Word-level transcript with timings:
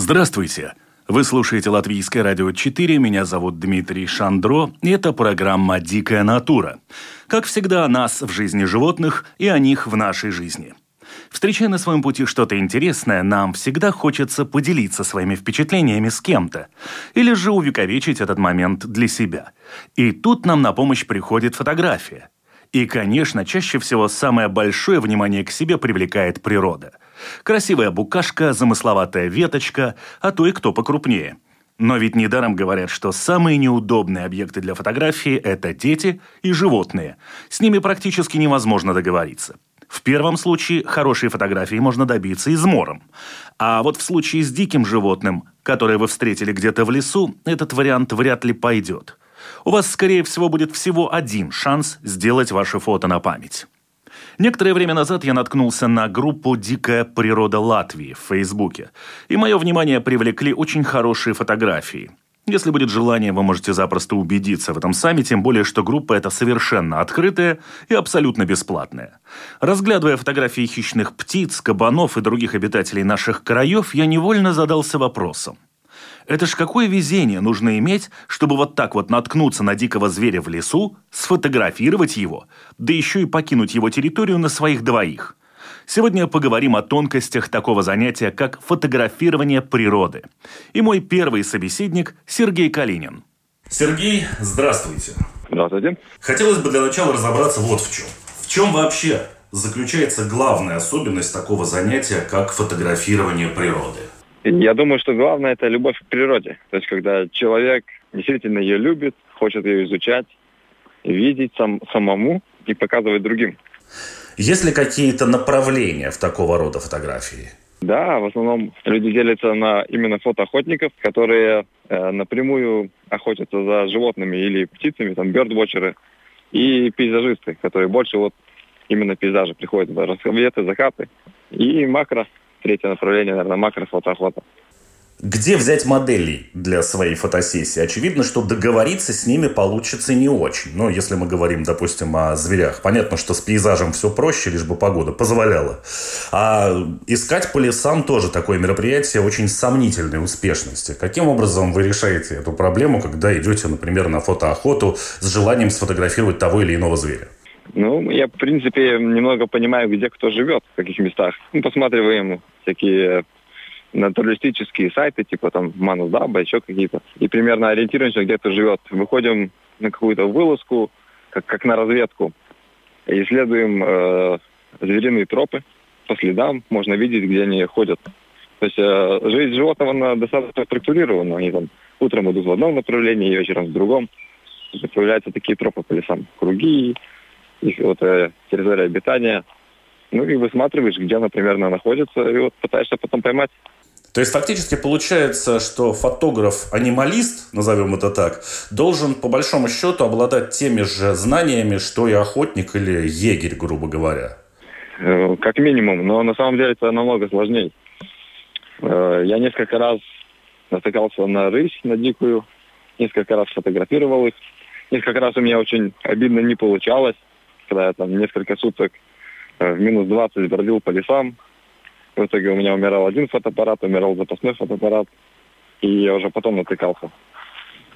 Здравствуйте! 0.00 0.74
Вы 1.08 1.24
слушаете 1.24 1.70
Латвийское 1.70 2.22
радио 2.22 2.52
4, 2.52 2.98
меня 2.98 3.24
зовут 3.24 3.58
Дмитрий 3.58 4.06
Шандро, 4.06 4.70
и 4.80 4.90
это 4.90 5.12
программа 5.12 5.80
«Дикая 5.80 6.22
натура». 6.22 6.78
Как 7.26 7.46
всегда, 7.46 7.84
о 7.84 7.88
нас 7.88 8.22
в 8.22 8.30
жизни 8.30 8.62
животных 8.62 9.24
и 9.38 9.48
о 9.48 9.58
них 9.58 9.88
в 9.88 9.96
нашей 9.96 10.30
жизни. 10.30 10.74
Встречая 11.30 11.68
на 11.68 11.78
своем 11.78 12.02
пути 12.02 12.26
что-то 12.26 12.56
интересное, 12.60 13.24
нам 13.24 13.54
всегда 13.54 13.90
хочется 13.90 14.44
поделиться 14.44 15.02
своими 15.02 15.34
впечатлениями 15.34 16.10
с 16.10 16.20
кем-то, 16.20 16.68
или 17.14 17.32
же 17.32 17.50
увековечить 17.50 18.20
этот 18.20 18.38
момент 18.38 18.86
для 18.86 19.08
себя. 19.08 19.50
И 19.96 20.12
тут 20.12 20.46
нам 20.46 20.62
на 20.62 20.72
помощь 20.72 21.06
приходит 21.06 21.56
фотография. 21.56 22.28
И, 22.70 22.86
конечно, 22.86 23.44
чаще 23.44 23.80
всего 23.80 24.06
самое 24.06 24.46
большое 24.46 25.00
внимание 25.00 25.44
к 25.44 25.50
себе 25.50 25.76
привлекает 25.76 26.40
природа– 26.40 26.92
Красивая 27.42 27.90
букашка, 27.90 28.52
замысловатая 28.52 29.28
веточка, 29.28 29.94
а 30.20 30.32
то 30.32 30.46
и 30.46 30.52
кто 30.52 30.72
покрупнее. 30.72 31.36
Но 31.78 31.96
ведь 31.96 32.16
недаром 32.16 32.56
говорят, 32.56 32.90
что 32.90 33.12
самые 33.12 33.56
неудобные 33.56 34.24
объекты 34.24 34.60
для 34.60 34.74
фотографии– 34.74 35.36
это 35.36 35.72
дети 35.72 36.20
и 36.42 36.52
животные. 36.52 37.16
С 37.48 37.60
ними 37.60 37.78
практически 37.78 38.36
невозможно 38.36 38.92
договориться. 38.92 39.56
В 39.88 40.02
первом 40.02 40.36
случае 40.36 40.84
хорошие 40.84 41.30
фотографии 41.30 41.76
можно 41.76 42.04
добиться 42.04 42.50
измором. 42.50 43.02
А 43.58 43.82
вот 43.82 43.96
в 43.96 44.02
случае 44.02 44.42
с 44.42 44.52
диким 44.52 44.84
животным, 44.84 45.44
которое 45.62 45.98
вы 45.98 46.08
встретили 46.08 46.52
где-то 46.52 46.84
в 46.84 46.90
лесу, 46.90 47.36
этот 47.44 47.72
вариант 47.72 48.12
вряд 48.12 48.44
ли 48.44 48.52
пойдет. 48.52 49.16
У 49.64 49.70
вас, 49.70 49.90
скорее 49.90 50.24
всего, 50.24 50.48
будет 50.48 50.72
всего 50.72 51.14
один 51.14 51.50
шанс 51.52 51.98
сделать 52.02 52.52
ваше 52.52 52.80
фото 52.80 53.06
на 53.06 53.20
память. 53.20 53.66
Некоторое 54.38 54.74
время 54.74 54.94
назад 54.94 55.24
я 55.24 55.34
наткнулся 55.34 55.88
на 55.88 56.08
группу 56.08 56.56
«Дикая 56.56 57.04
природа 57.04 57.58
Латвии» 57.58 58.14
в 58.14 58.28
Фейсбуке, 58.28 58.90
и 59.28 59.36
мое 59.36 59.58
внимание 59.58 60.00
привлекли 60.00 60.54
очень 60.54 60.84
хорошие 60.84 61.34
фотографии. 61.34 62.10
Если 62.48 62.70
будет 62.70 62.88
желание, 62.88 63.32
вы 63.32 63.42
можете 63.42 63.74
запросто 63.74 64.16
убедиться 64.16 64.72
в 64.72 64.78
этом 64.78 64.94
сами, 64.94 65.20
тем 65.20 65.42
более, 65.42 65.64
что 65.64 65.82
группа 65.82 66.14
эта 66.14 66.30
совершенно 66.30 67.00
открытая 67.00 67.58
и 67.90 67.94
абсолютно 67.94 68.46
бесплатная. 68.46 69.20
Разглядывая 69.60 70.16
фотографии 70.16 70.64
хищных 70.64 71.14
птиц, 71.14 71.60
кабанов 71.60 72.16
и 72.16 72.22
других 72.22 72.54
обитателей 72.54 73.02
наших 73.02 73.44
краев, 73.44 73.94
я 73.94 74.06
невольно 74.06 74.54
задался 74.54 74.98
вопросом. 74.98 75.58
Это 76.28 76.44
ж 76.44 76.56
какое 76.56 76.88
везение 76.88 77.40
нужно 77.40 77.78
иметь, 77.78 78.10
чтобы 78.26 78.54
вот 78.56 78.74
так 78.74 78.94
вот 78.94 79.08
наткнуться 79.08 79.62
на 79.62 79.74
дикого 79.74 80.10
зверя 80.10 80.42
в 80.42 80.48
лесу, 80.48 80.98
сфотографировать 81.10 82.18
его, 82.18 82.46
да 82.76 82.92
еще 82.92 83.22
и 83.22 83.24
покинуть 83.24 83.74
его 83.74 83.88
территорию 83.88 84.38
на 84.38 84.50
своих 84.50 84.84
двоих. 84.84 85.36
Сегодня 85.86 86.26
поговорим 86.26 86.76
о 86.76 86.82
тонкостях 86.82 87.48
такого 87.48 87.82
занятия, 87.82 88.30
как 88.30 88.60
фотографирование 88.60 89.62
природы. 89.62 90.22
И 90.74 90.82
мой 90.82 91.00
первый 91.00 91.42
собеседник 91.42 92.14
Сергей 92.26 92.68
Калинин. 92.68 93.24
Сергей, 93.70 94.26
здравствуйте. 94.38 95.12
Здравствуйте. 95.50 95.96
Хотелось 96.20 96.58
бы 96.58 96.70
для 96.70 96.82
начала 96.82 97.14
разобраться 97.14 97.60
вот 97.60 97.80
в 97.80 97.90
чем. 97.90 98.06
В 98.42 98.48
чем 98.48 98.72
вообще 98.72 99.26
заключается 99.50 100.26
главная 100.26 100.76
особенность 100.76 101.32
такого 101.32 101.64
занятия, 101.64 102.20
как 102.20 102.52
фотографирование 102.52 103.48
природы? 103.48 104.00
Я 104.50 104.74
думаю, 104.74 104.98
что 104.98 105.14
главное 105.14 105.52
это 105.52 105.68
любовь 105.68 105.98
к 105.98 106.06
природе. 106.06 106.58
То 106.70 106.76
есть, 106.76 106.88
когда 106.88 107.28
человек 107.28 107.84
действительно 108.12 108.58
ее 108.58 108.78
любит, 108.78 109.14
хочет 109.34 109.66
ее 109.66 109.84
изучать, 109.84 110.26
видеть 111.04 111.52
сам, 111.56 111.80
самому 111.92 112.42
и 112.66 112.74
показывать 112.74 113.22
другим. 113.22 113.58
Есть 114.36 114.64
ли 114.64 114.72
какие-то 114.72 115.26
направления 115.26 116.10
в 116.10 116.18
такого 116.18 116.58
рода 116.58 116.78
фотографии? 116.78 117.48
Да, 117.80 118.18
в 118.18 118.26
основном 118.26 118.72
люди 118.84 119.12
делятся 119.12 119.54
на 119.54 119.82
именно 119.82 120.18
фотоохотников, 120.18 120.92
которые 121.00 121.66
э, 121.88 122.10
напрямую 122.10 122.90
охотятся 123.08 123.62
за 123.62 123.86
животными 123.88 124.36
или 124.36 124.64
птицами, 124.64 125.14
там 125.14 125.30
бёрдвотчеры, 125.30 125.94
и 126.50 126.90
пейзажисты, 126.90 127.56
которые 127.60 127.88
больше 127.88 128.18
вот 128.18 128.34
именно 128.88 129.14
пейзажи 129.14 129.54
приходят, 129.54 129.96
рассветы, 129.96 130.64
закаты, 130.64 131.08
и 131.50 131.86
макро 131.86 132.26
третье 132.68 132.88
направление, 132.88 133.34
наверное, 133.34 133.56
макрофотоохота. 133.56 134.42
Где 135.20 135.56
взять 135.56 135.84
моделей 135.84 136.48
для 136.54 136.82
своей 136.82 137.16
фотосессии? 137.16 137.80
Очевидно, 137.80 138.22
что 138.22 138.40
договориться 138.40 139.12
с 139.12 139.26
ними 139.26 139.48
получится 139.48 140.14
не 140.14 140.28
очень. 140.28 140.76
Но 140.76 140.88
если 140.90 141.16
мы 141.16 141.26
говорим, 141.26 141.64
допустим, 141.64 142.14
о 142.14 142.36
зверях, 142.36 142.82
понятно, 142.82 143.16
что 143.16 143.34
с 143.34 143.40
пейзажем 143.40 143.92
все 143.92 144.10
проще, 144.10 144.50
лишь 144.50 144.62
бы 144.64 144.76
погода 144.76 145.10
позволяла. 145.10 145.80
А 146.30 146.72
искать 147.08 147.52
по 147.52 147.58
лесам 147.58 148.04
тоже 148.04 148.28
такое 148.28 148.58
мероприятие 148.58 149.22
очень 149.22 149.48
сомнительной 149.48 150.22
успешности. 150.22 150.92
Каким 150.92 151.26
образом 151.26 151.72
вы 151.72 151.82
решаете 151.82 152.34
эту 152.34 152.52
проблему, 152.52 153.00
когда 153.00 153.36
идете, 153.36 153.66
например, 153.66 154.08
на 154.08 154.20
фотоохоту 154.20 154.96
с 155.20 155.26
желанием 155.26 155.70
сфотографировать 155.70 156.38
того 156.38 156.62
или 156.62 156.76
иного 156.76 156.96
зверя? 156.96 157.28
Ну, 157.74 158.10
я, 158.10 158.26
в 158.26 158.32
принципе, 158.32 158.98
немного 158.98 159.46
понимаю, 159.46 159.88
где 159.88 160.08
кто 160.10 160.30
живет, 160.30 160.62
в 160.72 160.76
каких 160.76 160.98
местах. 160.98 161.34
Мы 161.52 161.62
посматриваем 161.62 162.40
всякие 162.62 163.24
натуралистические 163.92 164.90
сайты, 164.90 165.24
типа 165.24 165.50
там 165.50 165.72
Манусдаба, 165.76 166.40
еще 166.40 166.60
какие-то. 166.60 167.00
И 167.18 167.28
примерно 167.28 167.70
ориентируемся, 167.70 168.24
где 168.24 168.38
кто 168.38 168.50
живет. 168.50 168.80
Выходим 168.90 169.50
на 169.80 169.90
какую-то 169.90 170.26
вылазку, 170.26 170.90
как, 171.30 171.46
как 171.46 171.64
на 171.64 171.76
разведку. 171.76 172.32
Исследуем 173.06 173.82
э, 173.82 174.38
звериные 174.80 175.26
тропы 175.26 175.62
по 176.06 176.16
следам. 176.16 176.62
Можно 176.68 176.94
видеть, 176.94 177.24
где 177.24 177.42
они 177.42 177.64
ходят. 177.64 178.00
То 178.58 178.66
есть 178.66 178.78
э, 178.78 179.20
жизнь 179.30 179.54
животного 179.54 179.92
она 179.92 180.14
достаточно 180.16 180.64
структурирована. 180.64 181.36
Они 181.36 181.50
там 181.50 181.68
утром 182.00 182.30
идут 182.30 182.44
в 182.44 182.52
одном 182.52 182.74
направлении, 182.74 183.36
вечером 183.36 183.66
в 183.66 183.72
другом. 183.72 184.08
Появляются 184.94 185.32
такие 185.32 185.56
тропы 185.56 185.82
по 185.82 185.94
лесам. 185.94 186.26
Круги, 186.38 186.94
их 187.60 187.78
вот 187.78 188.02
э, 188.02 188.30
территория 188.50 188.84
обитания. 188.84 189.44
Ну 190.10 190.24
и 190.24 190.36
высматриваешь, 190.36 190.96
где 190.96 191.16
она 191.16 191.28
примерно 191.28 191.68
находится, 191.68 192.20
и 192.20 192.38
вот 192.38 192.54
пытаешься 192.60 192.96
потом 192.96 193.20
поймать. 193.20 193.50
То 194.14 194.20
есть 194.20 194.32
фактически 194.32 194.74
получается, 194.74 195.60
что 195.60 195.92
фотограф-анималист, 195.92 197.52
назовем 197.52 197.94
это 197.94 198.10
так, 198.10 198.40
должен 198.70 199.14
по 199.14 199.28
большому 199.28 199.68
счету 199.68 200.04
обладать 200.04 200.50
теми 200.50 200.80
же 200.80 201.14
знаниями, 201.14 201.76
что 201.76 202.08
и 202.08 202.14
охотник 202.14 202.74
или 202.74 203.06
егерь, 203.06 203.54
грубо 203.54 203.86
говоря. 203.86 204.38
Э, 204.98 205.36
как 205.36 205.58
минимум, 205.58 206.06
но 206.06 206.22
на 206.22 206.34
самом 206.34 206.56
деле 206.56 206.72
это 206.72 206.90
намного 206.90 207.28
сложнее. 207.28 207.70
Э, 208.80 209.22
я 209.26 209.38
несколько 209.38 209.78
раз 209.78 210.00
натыкался 210.70 211.26
на 211.26 211.50
рысь, 211.50 211.78
на 211.84 211.96
дикую, 211.96 212.46
несколько 212.98 213.36
раз 213.36 213.48
фотографировал 213.48 214.26
их. 214.26 214.34
Несколько 214.90 215.20
раз 215.20 215.36
у 215.36 215.42
меня 215.42 215.58
очень 215.58 215.92
обидно 216.02 216.40
не 216.40 216.54
получалось 216.54 217.16
когда 217.68 217.86
я 217.86 217.92
там 217.92 218.16
несколько 218.16 218.56
суток 218.56 218.92
э, 219.58 219.72
в 219.72 219.80
минус 219.80 220.08
20 220.08 220.48
бродил 220.48 220.80
по 220.80 220.90
лесам. 220.90 221.36
В 222.16 222.24
итоге 222.24 222.50
у 222.50 222.56
меня 222.56 222.74
умирал 222.74 223.06
один 223.06 223.28
фотоаппарат, 223.28 223.84
умирал 223.84 224.16
запасной 224.16 224.54
фотоаппарат, 224.54 225.06
и 225.80 225.88
я 226.02 226.14
уже 226.14 226.30
потом 226.30 226.56
натыкался. 226.56 227.10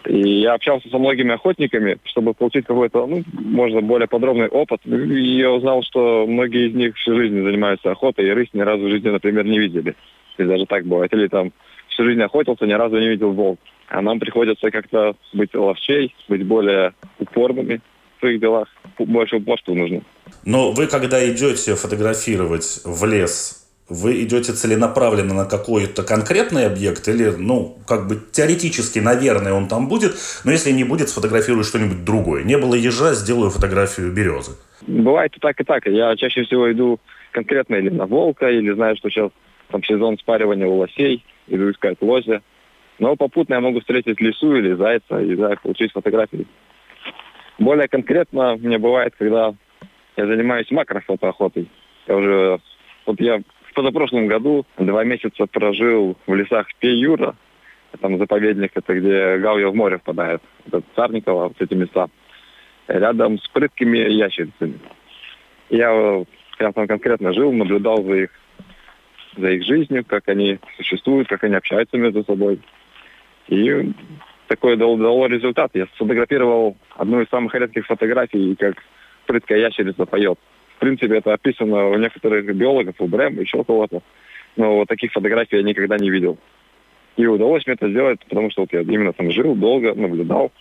И 0.06 0.40
я 0.40 0.54
общался 0.54 0.88
со 0.88 0.98
многими 0.98 1.32
охотниками, 1.32 1.98
чтобы 2.04 2.34
получить 2.34 2.66
какой-то, 2.66 3.06
ну, 3.06 3.22
можно 3.32 3.80
более 3.80 4.08
подробный 4.08 4.48
опыт. 4.48 4.80
И 4.84 5.38
я 5.38 5.50
узнал, 5.50 5.82
что 5.82 6.26
многие 6.26 6.68
из 6.68 6.74
них 6.74 6.96
всю 6.96 7.14
жизнь 7.16 7.40
занимаются 7.42 7.90
охотой, 7.90 8.26
и 8.26 8.32
рысь 8.32 8.48
ни 8.52 8.60
разу 8.60 8.84
в 8.84 8.90
жизни, 8.90 9.10
например, 9.10 9.44
не 9.44 9.58
видели. 9.58 9.94
И 10.38 10.44
даже 10.44 10.66
так 10.66 10.86
бывает. 10.86 11.12
Или 11.12 11.28
там 11.28 11.52
всю 11.88 12.04
жизнь 12.04 12.20
охотился, 12.20 12.66
ни 12.66 12.72
разу 12.72 12.98
не 12.98 13.08
видел 13.08 13.32
волк. 13.32 13.60
А 13.88 14.02
нам 14.02 14.18
приходится 14.18 14.70
как-то 14.70 15.14
быть 15.32 15.54
ловчей, 15.54 16.14
быть 16.28 16.44
более 16.44 16.94
упорными, 17.18 17.80
своих 18.22 18.40
делах 18.40 18.68
больше 18.98 19.36
упорства 19.36 19.74
нужно. 19.74 20.02
Но 20.44 20.72
вы, 20.72 20.86
когда 20.86 21.18
идете 21.28 21.74
фотографировать 21.74 22.80
в 22.84 23.04
лес, 23.04 23.66
вы 23.88 24.22
идете 24.22 24.52
целенаправленно 24.52 25.34
на 25.34 25.44
какой-то 25.44 26.02
конкретный 26.02 26.66
объект 26.66 27.06
или, 27.08 27.30
ну, 27.36 27.76
как 27.86 28.08
бы 28.08 28.18
теоретически, 28.32 29.00
наверное, 29.00 29.52
он 29.52 29.68
там 29.68 29.88
будет, 29.88 30.14
но 30.44 30.52
если 30.52 30.70
не 30.70 30.84
будет, 30.84 31.08
сфотографирую 31.08 31.64
что-нибудь 31.64 32.04
другое. 32.04 32.44
Не 32.44 32.56
было 32.56 32.74
ежа, 32.74 33.14
сделаю 33.14 33.50
фотографию 33.50 34.12
березы. 34.12 34.52
Бывает 34.86 35.36
и 35.36 35.40
так, 35.40 35.60
и 35.60 35.64
так. 35.64 35.86
Я 35.86 36.16
чаще 36.16 36.44
всего 36.44 36.70
иду 36.72 37.00
конкретно 37.32 37.74
или 37.74 37.90
на 37.90 38.06
волка, 38.06 38.48
или 38.48 38.72
знаю, 38.72 38.96
что 38.96 39.10
сейчас 39.10 39.30
там 39.70 39.82
сезон 39.82 40.16
спаривания 40.18 40.66
у 40.66 40.76
лосей, 40.76 41.24
иду 41.48 41.70
искать 41.70 41.96
лося. 42.00 42.40
Но 42.98 43.16
попутно 43.16 43.54
я 43.54 43.60
могу 43.60 43.80
встретить 43.80 44.20
лису 44.20 44.54
или 44.54 44.74
зайца 44.74 45.20
и 45.20 45.34
да, 45.34 45.56
получить 45.62 45.92
фотографии. 45.92 46.46
Более 47.62 47.86
конкретно 47.86 48.56
мне 48.56 48.76
бывает, 48.76 49.14
когда 49.16 49.54
я 50.16 50.26
занимаюсь 50.26 50.68
макрофотоохотой. 50.72 51.70
Я 52.08 52.16
уже... 52.16 52.58
Вот 53.06 53.20
я 53.20 53.38
в 53.38 53.74
позапрошлом 53.74 54.26
году 54.26 54.66
два 54.78 55.04
месяца 55.04 55.46
прожил 55.46 56.16
в 56.26 56.34
лесах 56.34 56.66
Пей-Юра. 56.80 57.36
Там 58.00 58.18
заповедник, 58.18 58.72
это 58.74 58.98
где 58.98 59.38
Гауя 59.38 59.68
в 59.68 59.76
море 59.76 59.98
впадает. 59.98 60.42
Это 60.66 60.82
Царниково, 60.96 61.48
вот 61.48 61.56
эти 61.60 61.74
места. 61.74 62.08
Рядом 62.88 63.38
с 63.38 63.46
прыткими 63.48 63.98
ящерицами. 63.98 64.80
Я, 65.70 66.24
я 66.58 66.72
там 66.72 66.88
конкретно 66.88 67.32
жил, 67.32 67.52
наблюдал 67.52 68.02
за 68.02 68.14
их, 68.24 68.30
за 69.36 69.50
их 69.50 69.64
жизнью, 69.64 70.04
как 70.04 70.28
они 70.28 70.58
существуют, 70.78 71.28
как 71.28 71.44
они 71.44 71.54
общаются 71.54 71.96
между 71.96 72.24
собой. 72.24 72.60
И 73.46 73.92
такое 74.52 74.76
дало, 74.76 74.98
дало 74.98 75.26
результат. 75.28 75.70
Я 75.72 75.86
сфотографировал 75.94 76.76
одну 76.96 77.22
из 77.22 77.28
самых 77.30 77.54
редких 77.54 77.86
фотографий, 77.86 78.54
как 78.56 78.74
прыткая 79.26 79.60
ящерица 79.60 80.04
поет. 80.04 80.38
В 80.76 80.80
принципе, 80.80 81.16
это 81.16 81.32
описано 81.32 81.88
у 81.88 81.96
некоторых 81.96 82.54
биологов, 82.54 82.96
у 82.98 83.06
Брэм, 83.06 83.40
еще 83.40 83.58
у 83.58 83.64
кого-то. 83.64 84.02
Но 84.56 84.76
вот 84.76 84.88
таких 84.88 85.12
фотографий 85.12 85.56
я 85.56 85.62
никогда 85.62 85.96
не 85.96 86.10
видел. 86.10 86.36
И 87.16 87.26
удалось 87.26 87.66
мне 87.66 87.76
это 87.76 87.88
сделать, 87.88 88.20
потому 88.28 88.50
что 88.50 88.62
вот 88.62 88.72
я 88.74 88.82
именно 88.82 89.14
там 89.14 89.30
жил, 89.30 89.54
долго 89.54 89.94
наблюдал 89.94 90.52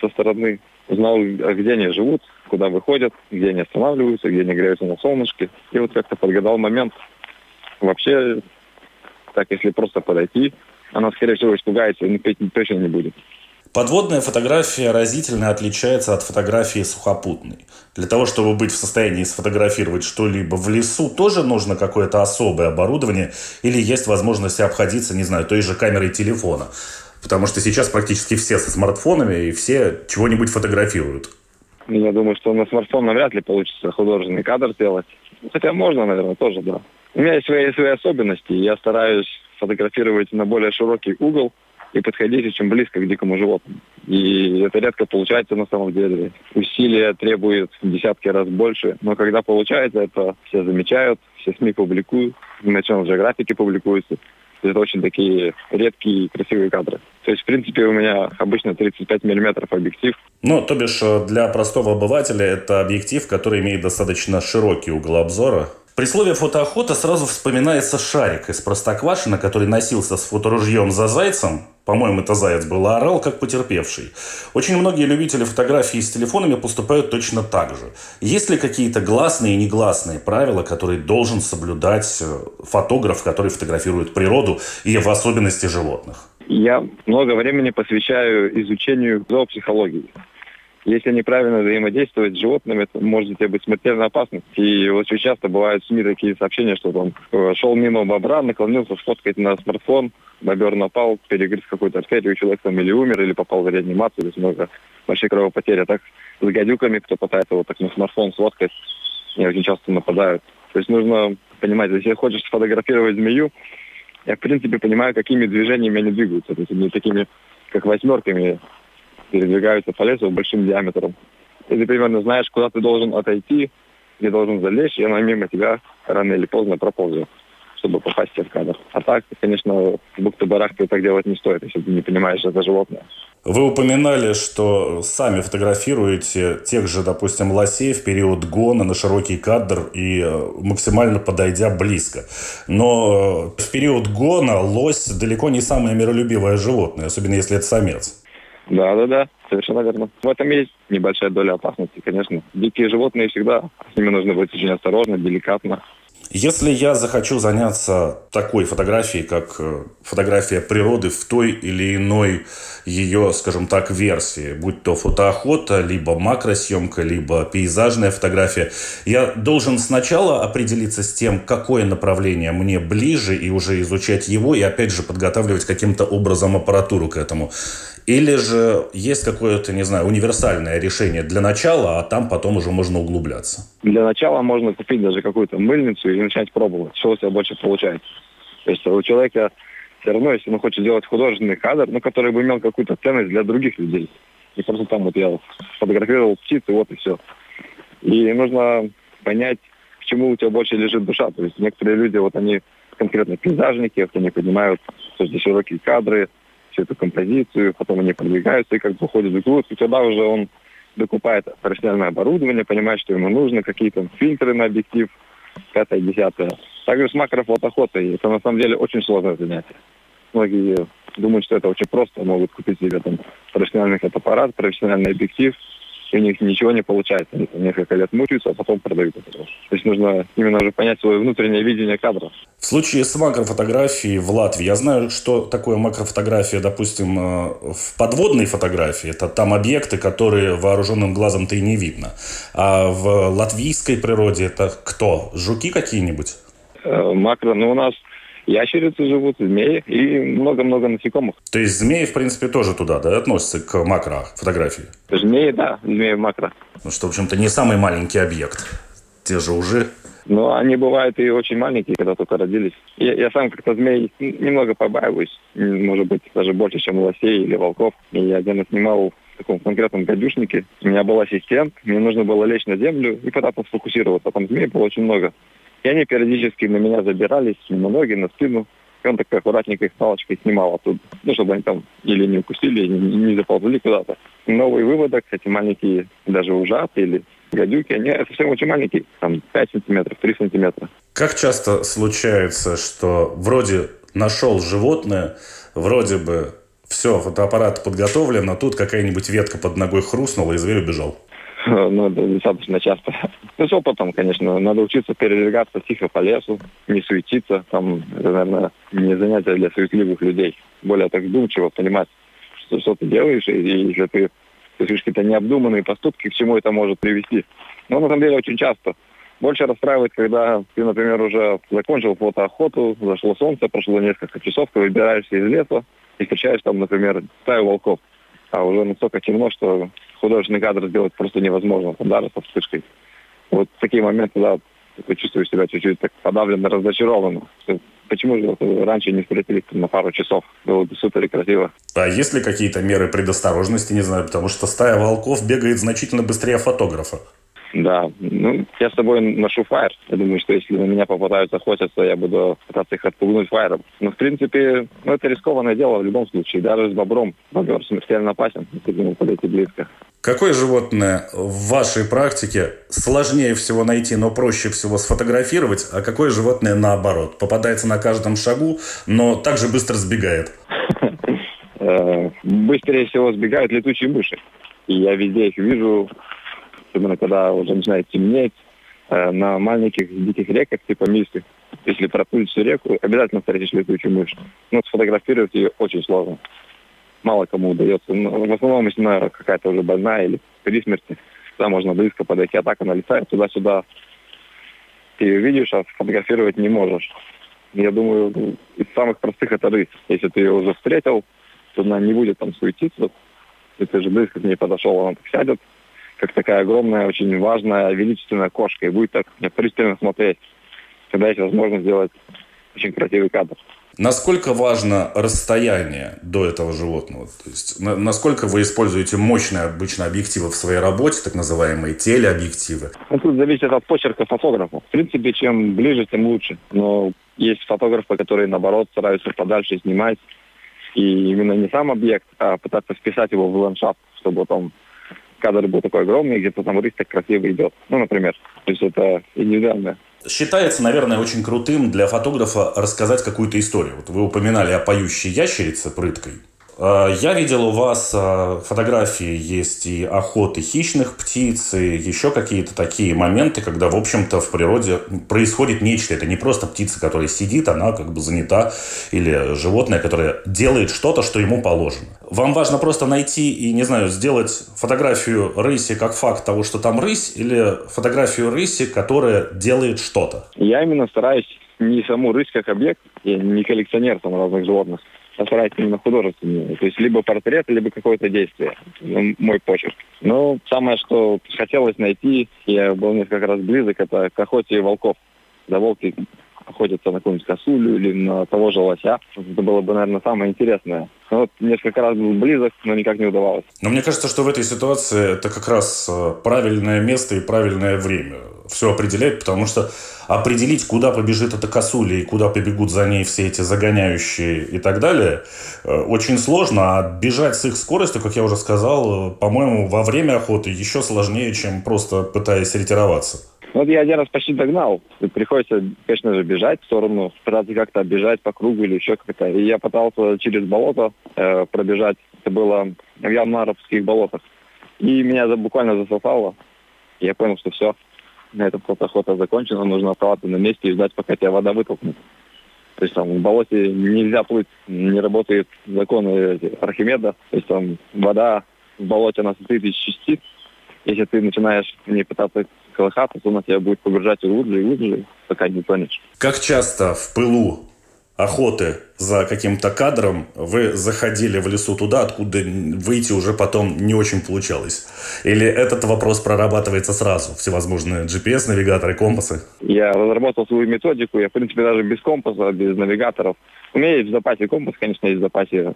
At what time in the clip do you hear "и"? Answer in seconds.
5.70-5.78, 12.06-12.18, 29.46-29.52, 41.92-42.00, 44.06-44.60, 56.26-56.28, 79.54-79.56, 84.84-84.96, 94.56-94.88, 121.68-121.76, 124.98-125.04, 139.94-140.20, 173.36-173.50, 174.54-174.62, 186.10-186.20, 194.56-194.62, 196.90-196.96, 198.02-198.32, 208.76-208.78, 209.68-209.74, 226.12-226.16, 241.56-241.60, 249.86-250.18, 261.18-261.30, 268.12-268.20, 273.22-273.30, 275.82-275.88, 279.04-279.08, 300.52-300.58, 313.48-313.52, 313.52-313.88, 326.18-326.24, 341.24-341.28, 374.86-374.94, 408.86-408.90, 430.94-431.30, 449.86-450.04, 451.74-451.94, 463.52-463.72, 497.36-497.40, 502.16-502.24, 504.62-504.78, 515.20-515.26, 519.48-519.64, 524.98-525.22, 530.88-530.92, 544.80-544.84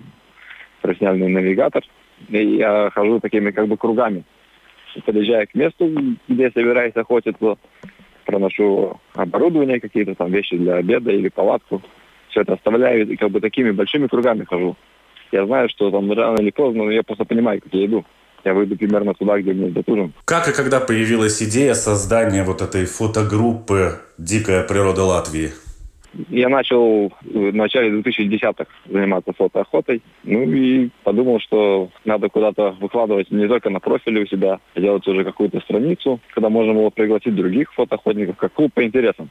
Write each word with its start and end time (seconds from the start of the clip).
профессиональный 0.83 1.29
навигатор. 1.29 1.83
И 2.29 2.57
я 2.57 2.91
хожу 2.95 3.21
такими 3.21 3.51
как 3.51 3.67
бы 3.67 3.77
кругами. 3.77 4.25
Подъезжая 5.05 5.47
к 5.47 5.55
месту, 5.55 5.91
где 6.29 6.51
собираюсь 6.51 6.95
охотиться, 6.95 7.57
проношу 8.25 9.01
оборудование, 9.15 9.81
какие-то 9.81 10.15
там 10.15 10.33
вещи 10.33 10.57
для 10.57 10.77
обеда 10.77 11.11
или 11.11 11.29
палатку. 11.29 11.83
Все 12.31 12.43
это 12.43 12.55
оставляю 12.55 13.09
и 13.09 13.17
как 13.17 13.31
бы 13.31 13.41
такими 13.41 13.71
большими 13.71 14.07
кругами 14.07 14.45
хожу. 14.45 14.77
Я 15.33 15.47
знаю, 15.47 15.69
что 15.69 15.91
там 15.91 16.11
рано 16.13 16.41
или 16.41 16.51
поздно, 16.51 16.85
но 16.85 16.91
я 16.91 17.03
просто 17.03 17.25
понимаю, 17.25 17.61
как 17.61 17.73
я 17.73 17.87
иду. 17.87 18.05
Я 18.45 18.55
выйду 18.55 18.77
примерно 18.77 19.13
туда, 19.15 19.41
где 19.41 19.53
мне 19.53 19.71
идет 19.71 19.89
ужин. 19.89 20.13
Как 20.25 20.49
и 20.49 20.53
когда 20.53 20.79
появилась 20.79 21.43
идея 21.43 21.75
создания 21.75 22.45
вот 22.45 22.63
этой 22.63 22.85
фотогруппы 22.85 24.01
«Дикая 24.19 24.63
природа 24.63 25.03
Латвии»? 25.03 25.51
Я 26.29 26.49
начал 26.49 27.13
в 27.23 27.55
начале 27.55 28.01
2010-х 28.01 28.67
заниматься 28.87 29.33
фотоохотой. 29.33 30.03
Ну 30.25 30.43
и 30.43 30.89
подумал, 31.03 31.41
что 31.41 31.91
надо 32.05 32.29
куда-то 32.29 32.77
выкладывать 32.81 33.31
не 33.31 33.47
только 33.49 33.71
на 33.71 33.81
профиле 33.81 34.23
у 34.23 34.27
себя, 34.27 34.61
а 34.75 34.81
делать 34.81 35.07
уже 35.07 35.25
какую-то 35.25 35.61
страницу, 35.61 36.21
когда 36.35 36.49
можно 36.49 36.75
было 36.75 36.91
пригласить 36.91 37.35
других 37.35 37.73
фотоохотников, 37.75 38.37
как 38.37 38.53
клуб 38.53 38.73
по 38.73 38.85
интересам. 38.85 39.29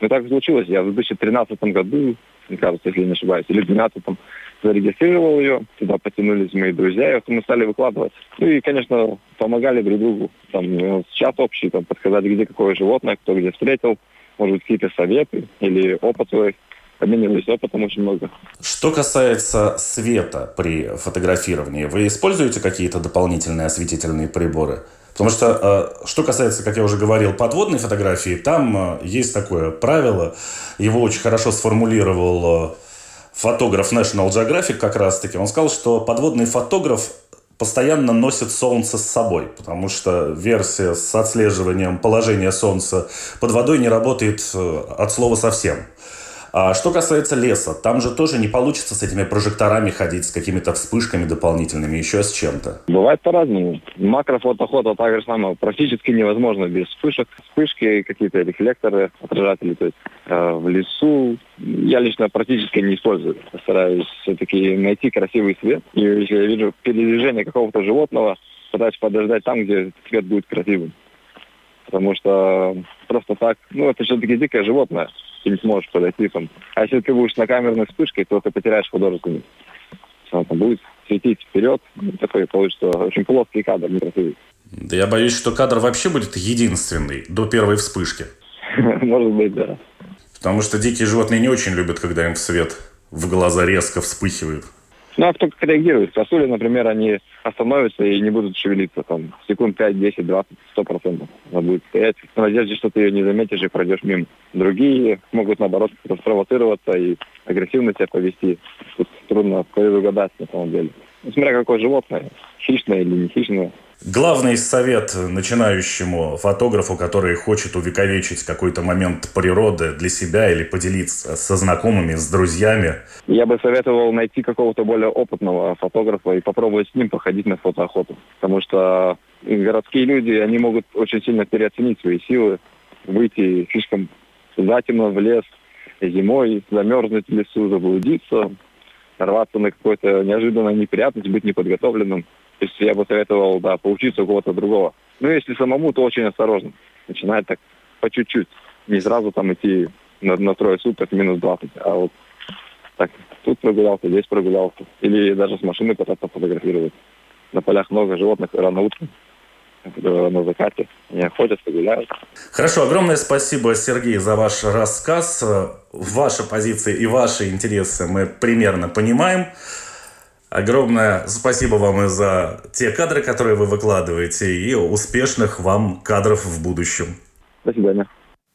И 0.00 0.08
так 0.08 0.26
случилось. 0.28 0.68
Я 0.68 0.82
в 0.82 0.92
2013 0.92 1.58
году, 1.64 2.16
мне 2.48 2.58
кажется, 2.58 2.88
если 2.88 3.04
не 3.04 3.12
ошибаюсь, 3.12 3.46
или 3.48 3.60
в 3.60 3.66
2012 3.66 4.18
зарегистрировал 4.62 5.40
ее, 5.40 5.62
туда 5.78 5.98
потянулись 5.98 6.52
мои 6.54 6.72
друзья, 6.72 7.18
и 7.18 7.32
мы 7.32 7.42
стали 7.42 7.64
выкладывать. 7.64 8.12
Ну 8.38 8.46
и, 8.46 8.60
конечно, 8.60 9.18
помогали 9.38 9.82
друг 9.82 9.98
другу. 9.98 10.30
Там 10.50 11.04
чат 11.12 11.38
общий, 11.38 11.70
там, 11.70 11.84
подсказать, 11.84 12.24
где 12.24 12.46
какое 12.46 12.74
животное, 12.74 13.16
кто 13.16 13.34
где 13.34 13.52
встретил, 13.52 13.98
может 14.38 14.60
какие-то 14.60 14.88
советы 14.96 15.48
или 15.60 15.98
опыт 16.00 16.28
свой. 16.28 16.56
Обменивались 16.98 17.46
опытом 17.46 17.84
очень 17.84 18.00
много. 18.00 18.30
Что 18.58 18.90
касается 18.90 19.76
света 19.76 20.50
при 20.56 20.88
фотографировании, 20.96 21.84
вы 21.84 22.06
используете 22.06 22.58
какие-то 22.60 23.00
дополнительные 23.00 23.66
осветительные 23.66 24.28
приборы? 24.28 24.80
Потому 25.12 25.30
что, 25.30 25.94
э, 26.02 26.06
что 26.06 26.22
касается, 26.22 26.62
как 26.62 26.76
я 26.76 26.84
уже 26.84 26.96
говорил, 26.96 27.32
подводной 27.32 27.78
фотографии, 27.78 28.34
там 28.36 28.76
э, 28.76 28.98
есть 29.02 29.32
такое 29.32 29.70
правило, 29.70 30.36
его 30.78 31.00
очень 31.00 31.20
хорошо 31.20 31.52
сформулировал 31.52 32.70
э, 32.72 32.74
фотограф 33.32 33.92
National 33.92 34.28
Geographic 34.28 34.74
как 34.74 34.96
раз-таки. 34.96 35.38
Он 35.38 35.48
сказал, 35.48 35.70
что 35.70 36.00
подводный 36.00 36.44
фотограф 36.44 37.12
постоянно 37.58 38.12
носит 38.12 38.52
Солнце 38.52 38.98
с 38.98 39.06
собой, 39.06 39.46
потому 39.56 39.88
что 39.88 40.26
версия 40.26 40.94
с 40.94 41.14
отслеживанием 41.14 41.98
положения 41.98 42.52
Солнца 42.52 43.08
под 43.40 43.50
водой 43.52 43.78
не 43.78 43.88
работает 43.88 44.42
э, 44.54 44.84
от 44.98 45.12
слова 45.12 45.36
совсем. 45.36 45.78
А 46.58 46.72
что 46.72 46.90
касается 46.90 47.36
леса, 47.36 47.74
там 47.74 48.00
же 48.00 48.16
тоже 48.16 48.38
не 48.38 48.48
получится 48.48 48.94
с 48.94 49.02
этими 49.02 49.24
прожекторами 49.24 49.90
ходить, 49.90 50.24
с 50.24 50.32
какими-то 50.32 50.72
вспышками 50.72 51.26
дополнительными, 51.26 51.98
еще 51.98 52.22
с 52.22 52.32
чем-то. 52.32 52.80
Бывает 52.88 53.20
по-разному. 53.20 53.82
Макрофотоохота 53.98 54.94
так 54.94 55.16
же 55.16 55.22
самое 55.26 55.54
практически 55.54 56.12
невозможно 56.12 56.66
без 56.66 56.88
вспышек. 56.88 57.28
Вспышки, 57.50 58.00
какие-то 58.00 58.38
рефлекторы, 58.38 59.10
отражатели. 59.20 59.74
То 59.74 59.84
есть 59.84 59.96
э, 60.24 60.52
в 60.54 60.66
лесу 60.70 61.36
я 61.58 62.00
лично 62.00 62.30
практически 62.30 62.78
не 62.78 62.94
использую. 62.94 63.36
Стараюсь 63.64 64.06
все-таки 64.22 64.78
найти 64.78 65.10
красивый 65.10 65.58
свет. 65.60 65.82
И 65.92 66.00
если 66.00 66.36
я 66.36 66.46
вижу 66.46 66.72
передвижение 66.82 67.44
какого-то 67.44 67.82
животного, 67.82 68.38
пытаюсь 68.72 68.96
подождать 68.96 69.44
там, 69.44 69.62
где 69.62 69.92
цвет 70.08 70.24
будет 70.24 70.46
красивым. 70.46 70.94
Потому 71.86 72.14
что 72.14 72.76
просто 73.08 73.34
так, 73.36 73.58
ну, 73.70 73.88
это 73.88 74.04
все-таки 74.04 74.36
дикое 74.36 74.64
животное 74.64 75.08
ты 75.46 75.50
не 75.50 75.58
сможешь 75.58 75.88
подойти 75.92 76.28
там. 76.28 76.50
А 76.74 76.82
если 76.82 76.98
ты 76.98 77.14
будешь 77.14 77.36
на 77.36 77.46
камерной 77.46 77.86
вспышке, 77.86 78.24
то 78.24 78.40
ты 78.40 78.50
потеряешь 78.50 78.90
художественность. 78.90 79.46
Она 80.32 80.42
там 80.42 80.58
будет 80.58 80.80
светить 81.06 81.40
вперед, 81.48 81.80
такой 82.18 82.48
получится 82.48 82.88
очень 82.88 83.24
плоский 83.24 83.62
кадр, 83.62 83.88
некрасивый. 83.88 84.36
Да 84.72 84.96
я 84.96 85.06
боюсь, 85.06 85.36
что 85.36 85.52
кадр 85.52 85.78
вообще 85.78 86.08
будет 86.08 86.36
единственный 86.36 87.24
до 87.28 87.46
первой 87.46 87.76
вспышки. 87.76 88.24
Может 88.76 89.32
быть, 89.32 89.54
да. 89.54 89.78
Потому 90.34 90.62
что 90.62 90.78
дикие 90.78 91.06
животные 91.06 91.40
не 91.40 91.48
очень 91.48 91.74
любят, 91.74 92.00
когда 92.00 92.26
им 92.26 92.34
в 92.34 92.38
свет 92.38 92.76
в 93.12 93.30
глаза 93.30 93.64
резко 93.64 94.00
вспыхивает. 94.00 94.64
Ну, 95.16 95.26
а 95.26 95.32
кто 95.32 95.48
как 95.48 95.62
реагирует? 95.62 96.12
Сосули, 96.14 96.46
например, 96.46 96.86
они 96.86 97.18
остановятся 97.42 98.04
и 98.04 98.20
не 98.20 98.30
будут 98.30 98.56
шевелиться 98.56 99.02
там 99.02 99.32
секунд 99.48 99.76
5, 99.76 99.98
10, 99.98 100.26
20, 100.26 100.52
100 100.72 100.84
процентов. 100.84 101.28
Она 101.50 101.62
будет 101.62 101.82
стоять 101.88 102.16
в 102.34 102.40
надежде, 102.40 102.76
что 102.76 102.90
ты 102.90 103.00
ее 103.00 103.12
не 103.12 103.22
заметишь 103.22 103.62
и 103.62 103.68
пройдешь 103.68 104.02
мимо. 104.02 104.26
Другие 104.52 105.20
могут, 105.32 105.58
наоборот, 105.58 105.90
спровоцироваться 106.20 106.92
и 106.92 107.16
агрессивно 107.46 107.92
себя 107.92 108.06
повести. 108.08 108.58
Тут 108.98 109.08
трудно 109.28 109.64
предугадать 109.74 110.32
на 110.38 110.46
самом 110.46 110.70
деле. 110.70 110.90
Смотря 111.32 111.52
какое 111.52 111.78
животное, 111.78 112.30
хищное 112.60 113.00
или 113.00 113.14
не 113.14 113.28
хищное. 113.28 113.72
Главный 114.04 114.56
совет 114.58 115.16
начинающему 115.16 116.36
фотографу, 116.36 116.96
который 116.96 117.34
хочет 117.34 117.74
увековечить 117.76 118.44
какой-то 118.44 118.82
момент 118.82 119.30
природы 119.34 119.94
для 119.94 120.10
себя 120.10 120.50
или 120.52 120.64
поделиться 120.64 121.34
со 121.34 121.56
знакомыми, 121.56 122.12
с 122.12 122.30
друзьями. 122.30 122.96
Я 123.26 123.46
бы 123.46 123.58
советовал 123.62 124.12
найти 124.12 124.42
какого-то 124.42 124.84
более 124.84 125.08
опытного 125.08 125.74
фотографа 125.76 126.32
и 126.32 126.42
попробовать 126.42 126.88
с 126.90 126.94
ним 126.94 127.08
походить 127.08 127.46
на 127.46 127.56
фотоохоту. 127.56 128.16
Потому 128.38 128.60
что 128.60 129.16
городские 129.42 130.04
люди, 130.04 130.32
они 130.32 130.58
могут 130.58 130.84
очень 130.94 131.22
сильно 131.22 131.46
переоценить 131.46 131.98
свои 132.00 132.20
силы, 132.20 132.58
выйти 133.06 133.66
слишком 133.72 134.10
затемно 134.58 135.08
в 135.08 135.18
лес 135.18 135.44
зимой, 136.02 136.62
замерзнуть 136.70 137.28
в 137.28 137.32
лесу, 137.32 137.68
заблудиться, 137.70 138.50
нарваться 139.18 139.58
на 139.58 139.70
какую-то 139.70 140.22
неожиданную 140.22 140.76
неприятность, 140.76 141.28
быть 141.28 141.44
неподготовленным. 141.44 142.22
То 142.22 142.64
есть 142.64 142.74
я 142.80 142.94
бы 142.94 143.04
советовал, 143.06 143.60
да, 143.60 143.76
поучиться 143.76 144.22
у 144.22 144.26
кого-то 144.26 144.52
другого. 144.52 144.94
Ну, 145.20 145.30
если 145.30 145.54
самому, 145.54 145.92
то 145.92 146.02
очень 146.02 146.24
осторожно. 146.24 146.72
Начинать 147.08 147.46
так 147.46 147.58
по 148.00 148.10
чуть-чуть. 148.10 148.48
Не 148.86 149.00
сразу 149.00 149.32
там 149.32 149.52
идти 149.52 149.88
на, 150.20 150.36
на 150.36 150.54
трое 150.54 150.78
суток 150.78 151.12
минус 151.12 151.38
20, 151.40 151.70
а 151.76 151.94
вот 151.94 152.12
так, 152.96 153.10
тут 153.44 153.58
прогулялся, 153.58 154.08
здесь 154.08 154.26
прогулялся. 154.26 154.84
Или 155.00 155.34
даже 155.34 155.58
с 155.58 155.62
машины 155.62 155.94
пытаться 155.94 156.28
фотографировать. 156.28 156.94
На 157.52 157.60
полях 157.60 157.90
много 157.90 158.16
животных 158.16 158.50
рано 158.54 158.80
утром 158.80 159.08
на 159.96 160.44
закате. 160.44 160.88
Они 161.10 161.22
охотятся, 161.22 161.70
гуляют. 161.70 162.08
Хорошо, 162.52 162.82
огромное 162.82 163.16
спасибо, 163.16 163.74
Сергей, 163.74 164.18
за 164.18 164.36
ваш 164.36 164.64
рассказ. 164.64 165.44
Ваши 165.92 166.42
позиции 166.48 166.96
и 166.96 167.06
ваши 167.06 167.48
интересы 167.50 168.06
мы 168.06 168.26
примерно 168.26 168.88
понимаем. 168.88 169.46
Огромное 170.50 171.26
спасибо 171.26 171.76
вам 171.76 172.04
и 172.04 172.08
за 172.08 172.62
те 172.72 172.90
кадры, 172.90 173.22
которые 173.22 173.56
вы 173.56 173.66
выкладываете, 173.66 174.54
и 174.54 174.74
успешных 174.74 175.60
вам 175.60 176.00
кадров 176.02 176.44
в 176.44 176.62
будущем. 176.62 177.16
До 177.64 177.72
свидания. 177.72 178.06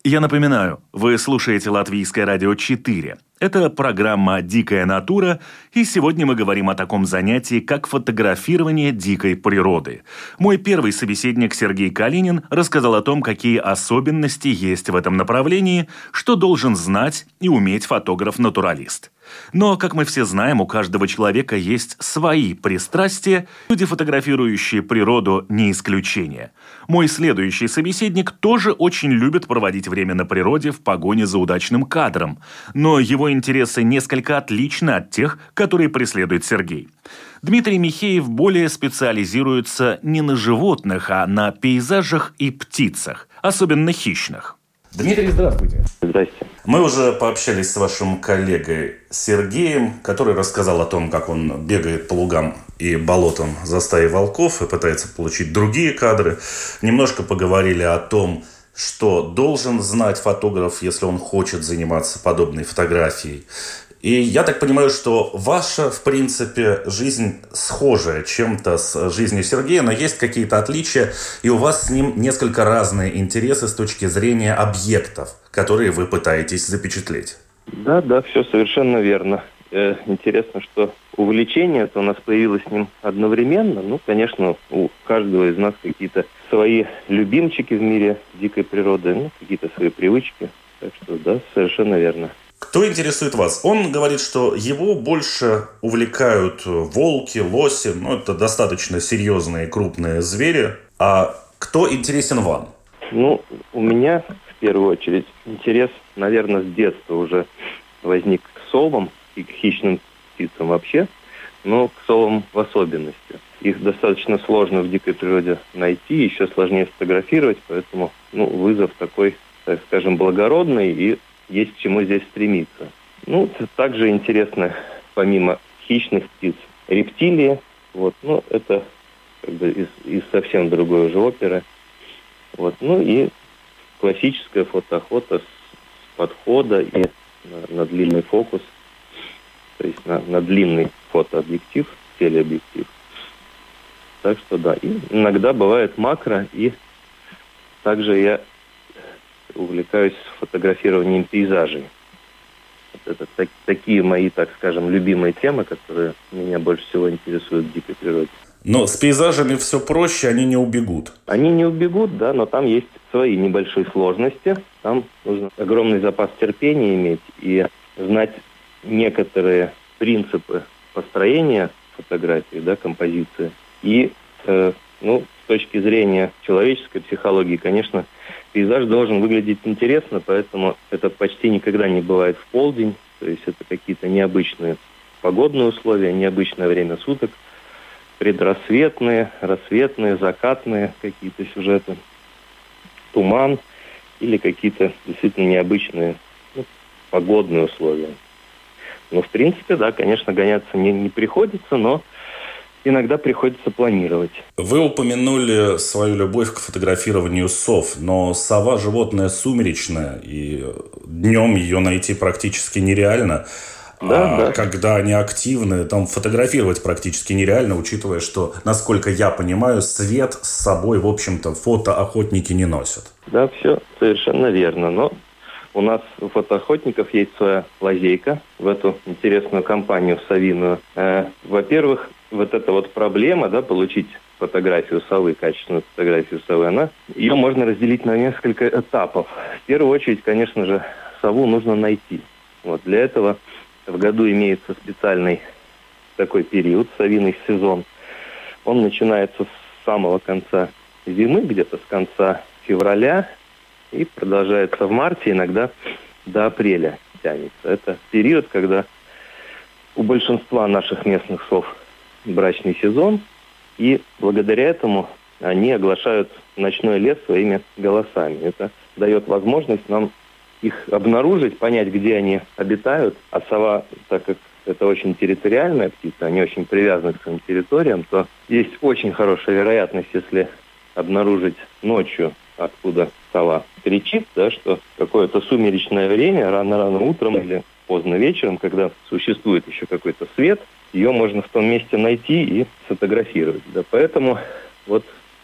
Я 0.03 0.19
напоминаю, 0.19 0.81
вы 0.93 1.17
слушаете 1.17 1.69
Латвийское 1.69 2.25
радио 2.25 2.55
4. 2.55 3.17
Это 3.41 3.71
программа 3.71 4.43
«Дикая 4.43 4.85
натура», 4.85 5.39
и 5.73 5.83
сегодня 5.83 6.27
мы 6.27 6.35
говорим 6.35 6.69
о 6.69 6.75
таком 6.75 7.07
занятии, 7.07 7.59
как 7.59 7.87
фотографирование 7.87 8.91
дикой 8.91 9.35
природы. 9.35 10.03
Мой 10.37 10.57
первый 10.57 10.91
собеседник 10.91 11.55
Сергей 11.55 11.89
Калинин 11.89 12.43
рассказал 12.51 12.93
о 12.93 13.01
том, 13.01 13.23
какие 13.23 13.57
особенности 13.57 14.47
есть 14.49 14.91
в 14.91 14.95
этом 14.95 15.17
направлении, 15.17 15.87
что 16.11 16.35
должен 16.35 16.75
знать 16.75 17.25
и 17.39 17.49
уметь 17.49 17.85
фотограф-натуралист– 17.85 19.11
но, 19.53 19.77
как 19.77 19.93
мы 19.93 20.05
все 20.05 20.25
знаем, 20.25 20.61
у 20.61 20.67
каждого 20.67 21.07
человека 21.07 21.55
есть 21.55 21.97
свои 21.99 22.53
пристрастия, 22.53 23.47
люди, 23.69 23.85
фотографирующие 23.85 24.81
природу, 24.81 25.45
не 25.49 25.71
исключение. 25.71 26.51
Мой 26.87 27.07
следующий 27.07 27.67
собеседник 27.67 28.31
тоже 28.31 28.71
очень 28.71 29.11
любит 29.11 29.47
проводить 29.47 29.87
время 29.87 30.15
на 30.15 30.25
природе 30.25 30.71
в 30.71 30.81
погоне 30.81 31.25
за 31.25 31.37
удачным 31.37 31.83
кадром, 31.83 32.39
но 32.73 32.99
его 32.99 33.30
интересы 33.31 33.83
несколько 33.83 34.37
отличны 34.37 34.91
от 34.91 35.11
тех, 35.11 35.39
которые 35.53 35.89
преследует 35.89 36.45
Сергей. 36.45 36.89
Дмитрий 37.41 37.77
Михеев 37.77 38.29
более 38.29 38.69
специализируется 38.69 39.99
не 40.03 40.21
на 40.21 40.35
животных, 40.35 41.09
а 41.09 41.25
на 41.27 41.51
пейзажах 41.51 42.33
и 42.37 42.51
птицах, 42.51 43.27
особенно 43.41 43.91
хищных. 43.91 44.57
Дмитрий, 44.93 45.31
здравствуйте. 45.31 45.85
Здрасте. 46.01 46.35
Мы 46.65 46.83
уже 46.83 47.13
пообщались 47.13 47.71
с 47.71 47.77
вашим 47.77 48.19
коллегой 48.19 48.97
Сергеем, 49.09 49.93
который 50.03 50.35
рассказал 50.35 50.81
о 50.81 50.85
том, 50.85 51.09
как 51.09 51.29
он 51.29 51.65
бегает 51.65 52.07
по 52.07 52.13
лугам 52.13 52.55
и 52.77 52.97
болотам 52.97 53.55
за 53.63 53.79
стаей 53.79 54.09
волков 54.09 54.61
и 54.61 54.67
пытается 54.67 55.07
получить 55.07 55.53
другие 55.53 55.93
кадры. 55.93 56.39
Немножко 56.81 57.23
поговорили 57.23 57.83
о 57.83 57.97
том, 57.97 58.43
что 58.75 59.23
должен 59.23 59.81
знать 59.81 60.17
фотограф, 60.17 60.81
если 60.81 61.05
он 61.05 61.17
хочет 61.17 61.63
заниматься 61.63 62.19
подобной 62.19 62.63
фотографией. 62.63 63.45
И 64.01 64.19
я 64.19 64.41
так 64.43 64.59
понимаю, 64.59 64.89
что 64.89 65.29
ваша, 65.33 65.91
в 65.91 66.03
принципе, 66.03 66.81
жизнь 66.87 67.41
схожая 67.51 68.23
чем-то 68.23 68.77
с 68.77 69.11
жизнью 69.11 69.43
Сергея, 69.43 69.83
но 69.83 69.91
есть 69.91 70.17
какие-то 70.17 70.57
отличия, 70.57 71.13
и 71.43 71.49
у 71.49 71.57
вас 71.57 71.83
с 71.83 71.89
ним 71.91 72.13
несколько 72.15 72.65
разные 72.65 73.15
интересы 73.17 73.67
с 73.67 73.75
точки 73.75 74.05
зрения 74.05 74.55
объектов, 74.55 75.35
которые 75.51 75.91
вы 75.91 76.07
пытаетесь 76.07 76.65
запечатлеть. 76.65 77.37
Да, 77.67 78.01
да, 78.01 78.23
все 78.23 78.43
совершенно 78.45 78.97
верно. 78.97 79.43
Э, 79.71 79.95
интересно, 80.05 80.61
что 80.61 80.93
увлечение 81.15 81.83
это 81.83 81.99
у 81.99 82.03
нас 82.03 82.17
появилось 82.23 82.63
с 82.63 82.71
ним 82.71 82.89
одновременно. 83.01 83.81
Ну, 83.81 83.99
конечно, 84.05 84.55
у 84.69 84.89
каждого 85.05 85.49
из 85.49 85.57
нас 85.57 85.73
какие-то 85.81 86.25
свои 86.49 86.83
любимчики 87.07 87.73
в 87.73 87.81
мире 87.81 88.17
дикой 88.33 88.65
природы, 88.65 89.15
ну, 89.15 89.31
какие-то 89.39 89.69
свои 89.75 89.89
привычки. 89.89 90.49
Так 90.81 90.91
что, 91.01 91.17
да, 91.17 91.39
совершенно 91.53 91.95
верно. 91.95 92.31
Кто 92.59 92.85
интересует 92.85 93.33
вас? 93.33 93.61
Он 93.63 93.91
говорит, 93.91 94.19
что 94.19 94.55
его 94.55 94.95
больше 94.95 95.67
увлекают 95.81 96.65
волки, 96.65 97.39
лоси, 97.39 97.93
ну, 97.95 98.17
это 98.17 98.33
достаточно 98.33 98.99
серьезные 98.99 99.67
крупные 99.67 100.21
звери. 100.21 100.75
А 100.99 101.33
кто 101.59 101.91
интересен 101.91 102.41
вам? 102.41 102.69
Ну, 103.11 103.41
у 103.71 103.81
меня 103.81 104.23
в 104.49 104.55
первую 104.59 104.89
очередь 104.89 105.25
интерес, 105.45 105.89
наверное, 106.17 106.61
с 106.61 106.65
детства 106.65 107.15
уже 107.15 107.45
возник 108.03 108.41
к 108.41 108.69
совам 108.71 109.09
и 109.35 109.43
к 109.43 109.49
хищным 109.49 109.99
птицам 110.33 110.67
вообще, 110.67 111.07
но 111.63 111.87
к 111.87 111.93
совам 112.07 112.43
в 112.53 112.59
особенности. 112.59 113.39
Их 113.61 113.81
достаточно 113.81 114.39
сложно 114.39 114.81
в 114.81 114.89
дикой 114.89 115.13
природе 115.13 115.59
найти, 115.73 116.15
еще 116.15 116.47
сложнее 116.47 116.87
сфотографировать, 116.87 117.59
поэтому 117.67 118.11
ну, 118.33 118.45
вызов 118.45 118.91
такой, 118.97 119.35
так 119.65 119.79
скажем, 119.87 120.17
благородный 120.17 120.91
и 120.91 121.19
есть 121.49 121.75
к 121.75 121.77
чему 121.77 122.01
здесь 122.03 122.23
стремиться. 122.31 122.91
Ну, 123.27 123.49
также 123.75 124.09
интересно, 124.09 124.73
помимо 125.13 125.59
хищных 125.87 126.27
птиц, 126.29 126.55
рептилии. 126.87 127.59
Вот, 127.93 128.15
ну, 128.23 128.43
это 128.49 128.83
как 129.41 129.53
бы 129.55 129.69
из, 129.69 129.87
из 130.05 130.23
совсем 130.31 130.69
другой 130.69 131.07
уже 131.07 131.19
оперы. 131.19 131.63
Вот, 132.57 132.75
ну 132.79 133.01
и 133.01 133.29
классическая 133.99 134.65
фотоохота 134.65 135.39
с 135.39 136.17
подхода 136.17 136.81
и 136.81 137.05
на, 137.45 137.75
на 137.75 137.85
длинный 137.85 138.21
фокус, 138.21 138.61
то 139.81 139.87
есть 139.87 140.05
на, 140.05 140.19
на 140.27 140.41
длинный 140.41 140.89
фотообъектив, 141.11 141.87
телеобъектив. 142.19 142.85
Так 144.21 144.37
что 144.37 144.59
да, 144.59 144.75
и 144.79 144.99
иногда 145.09 145.53
бывает 145.53 145.97
макро, 145.97 146.45
и 146.53 146.73
также 147.81 148.19
я 148.19 148.41
увлекаюсь 149.55 150.13
фотографированием 150.39 151.23
пейзажей. 151.23 151.85
Это 153.05 153.25
так, 153.35 153.49
такие 153.65 154.03
мои, 154.03 154.29
так 154.29 154.49
скажем, 154.57 154.91
любимые 154.91 155.33
темы, 155.33 155.63
которые 155.63 156.13
меня 156.31 156.59
больше 156.59 156.85
всего 156.89 157.09
интересуют 157.09 157.65
в 157.65 157.73
дикой 157.73 157.95
природе. 157.95 158.29
Но 158.63 158.85
с 158.85 158.95
пейзажами 158.95 159.55
все 159.55 159.79
проще, 159.79 160.27
они 160.27 160.45
не 160.45 160.57
убегут. 160.57 161.13
Они 161.25 161.49
не 161.49 161.65
убегут, 161.65 162.15
да, 162.19 162.33
но 162.33 162.45
там 162.45 162.67
есть 162.67 162.85
свои 163.09 163.35
небольшие 163.35 163.87
сложности. 163.87 164.57
Там 164.83 165.05
нужно 165.25 165.49
огромный 165.57 165.99
запас 165.99 166.29
терпения 166.39 166.93
иметь 166.93 167.21
и 167.39 167.65
знать 167.97 168.35
некоторые 168.83 169.73
принципы 169.99 170.63
построения 170.93 171.69
фотографии, 171.95 172.57
да, 172.59 172.75
композиции. 172.75 173.51
И, 173.83 174.11
э, 174.45 174.73
ну, 175.01 175.23
с 175.43 175.47
точки 175.47 175.79
зрения 175.79 176.31
человеческой 176.43 177.01
психологии, 177.01 177.57
конечно, 177.57 178.05
Пейзаж 178.53 178.85
должен 178.85 179.21
выглядеть 179.21 179.59
интересно, 179.63 180.21
поэтому 180.25 180.77
это 180.89 181.09
почти 181.09 181.49
никогда 181.49 181.87
не 181.87 182.01
бывает 182.01 182.37
в 182.37 182.45
полдень. 182.47 182.95
То 183.19 183.29
есть 183.29 183.43
это 183.45 183.63
какие-то 183.67 184.07
необычные 184.07 184.77
погодные 185.21 185.67
условия, 185.67 186.11
необычное 186.11 186.67
время 186.67 186.97
суток, 186.97 187.31
предрассветные, 188.17 189.31
рассветные, 189.41 190.17
закатные 190.17 190.93
какие-то 191.01 191.45
сюжеты, 191.53 191.95
туман 193.13 193.59
или 194.19 194.37
какие-то 194.37 194.91
действительно 195.05 195.47
необычные 195.47 196.15
ну, 196.55 196.65
погодные 197.09 197.65
условия. 197.65 198.09
Ну, 199.11 199.21
в 199.21 199.29
принципе, 199.29 199.75
да, 199.75 199.91
конечно, 199.91 200.33
гоняться 200.33 200.77
не, 200.77 200.91
не 200.91 201.09
приходится, 201.09 201.75
но 201.77 202.01
иногда 202.83 203.17
приходится 203.17 203.69
планировать. 203.71 204.31
Вы 204.57 204.79
упомянули 204.79 205.77
свою 205.77 206.15
любовь 206.15 206.53
к 206.53 206.59
фотографированию 206.59 207.47
сов, 207.49 207.95
но 207.99 208.33
сова 208.33 208.77
животное 208.77 209.29
сумеречное, 209.29 210.19
и 210.23 210.65
днем 211.05 211.55
ее 211.55 211.79
найти 211.79 212.13
практически 212.13 212.79
нереально. 212.79 213.45
Да, 214.01 214.35
а 214.35 214.45
да. 214.47 214.51
когда 214.51 214.95
они 214.95 215.13
активны, 215.13 215.85
там 215.85 216.07
фотографировать 216.07 216.81
практически 216.81 217.33
нереально, 217.33 217.77
учитывая, 217.77 218.19
что, 218.19 218.55
насколько 218.63 219.11
я 219.11 219.29
понимаю, 219.29 219.83
свет 219.83 220.39
с 220.41 220.49
собой, 220.49 220.97
в 220.97 221.05
общем-то, 221.05 221.53
фотоохотники 221.53 222.51
не 222.53 222.65
носят. 222.65 223.03
Да, 223.27 223.47
все 223.59 223.77
совершенно 223.99 224.47
верно. 224.47 224.89
Но 224.89 225.11
у 225.73 225.81
нас 225.81 226.01
у 226.19 226.27
фотоохотников 226.27 227.13
есть 227.13 227.35
своя 227.37 227.65
лазейка 227.79 228.41
в 228.59 228.67
эту 228.67 228.97
интересную 229.05 229.63
компанию 229.63 230.19
совиную. 230.27 230.79
Э, 230.95 231.25
во-первых, 231.43 232.09
вот 232.29 232.53
эта 232.53 232.71
вот 232.71 232.91
проблема, 232.91 233.49
да, 233.49 233.61
получить 233.61 234.07
фотографию 234.37 235.01
совы, 235.07 235.33
качественную 235.33 235.83
фотографию 235.95 236.41
совы, 236.47 236.67
она, 236.67 236.89
ее 237.15 237.35
можно 237.35 237.65
разделить 237.65 238.05
на 238.05 238.17
несколько 238.17 238.67
этапов. 238.67 239.27
В 239.63 239.67
первую 239.67 239.91
очередь, 239.91 240.23
конечно 240.23 240.65
же, 240.65 240.83
сову 241.21 241.45
нужно 241.45 241.75
найти. 241.75 242.21
Вот 242.63 242.81
для 242.83 242.99
этого 242.99 243.37
в 243.85 243.97
году 243.97 244.29
имеется 244.29 244.73
специальный 244.73 245.41
такой 246.15 246.43
период, 246.43 246.87
совиный 246.97 247.35
сезон. 247.47 247.83
Он 248.65 248.81
начинается 248.81 249.43
с 249.43 249.85
самого 249.85 250.19
конца 250.19 250.69
зимы, 251.05 251.41
где-то 251.41 251.77
с 251.77 251.89
конца 251.89 252.41
февраля, 252.65 253.29
и 253.91 254.05
продолжается 254.05 254.87
в 254.87 254.91
марте, 254.91 255.31
иногда 255.31 255.69
до 256.25 256.45
апреля 256.45 256.97
тянется. 257.23 257.51
Это 257.63 257.97
период, 258.11 258.47
когда 258.51 258.85
у 259.95 260.03
большинства 260.03 260.67
наших 260.67 261.05
местных 261.05 261.45
сов 261.49 261.75
брачный 262.25 262.77
сезон, 262.81 263.19
и 263.77 264.01
благодаря 264.19 264.69
этому 264.69 265.09
они 265.39 265.71
оглашают 265.71 266.29
ночной 266.55 266.99
лес 266.99 267.17
своими 267.25 267.61
голосами. 267.77 268.39
Это 268.43 268.71
дает 268.95 269.27
возможность 269.27 269.89
нам 269.89 270.11
их 270.61 270.87
обнаружить, 270.91 271.57
понять, 271.57 271.87
где 271.87 272.15
они 272.15 272.41
обитают. 272.55 273.17
А 273.31 273.41
сова, 273.49 273.85
так 274.07 274.23
как 274.25 274.37
это 274.65 274.85
очень 274.85 275.15
территориальная 275.15 275.89
птица, 275.89 276.27
они 276.27 276.41
очень 276.41 276.65
привязаны 276.65 277.13
к 277.13 277.23
своим 277.23 277.39
территориям, 277.47 278.05
то 278.09 278.27
есть 278.47 278.71
очень 278.81 279.11
хорошая 279.11 279.55
вероятность, 279.55 280.09
если 280.13 280.47
обнаружить 280.93 281.55
ночью, 281.81 282.33
откуда 282.57 283.09
сова 283.31 283.65
кричит, 283.83 284.27
да, 284.35 284.51
что 284.51 284.79
какое-то 284.97 285.41
сумеречное 285.41 286.07
время, 286.07 286.51
рано-рано 286.51 286.99
утром 286.99 287.37
или 287.37 287.63
поздно 287.87 288.15
вечером, 288.15 288.57
когда 288.57 288.91
существует 289.09 289.67
еще 289.67 289.85
какой-то 289.85 290.27
свет, 290.35 290.61
ее 290.93 291.11
можно 291.11 291.41
в 291.41 291.49
том 291.49 291.65
месте 291.65 291.97
найти 291.97 292.43
и 292.43 292.65
сфотографировать. 292.85 293.63
Да, 293.73 293.83
поэтому 293.89 294.37
вот 294.87 295.03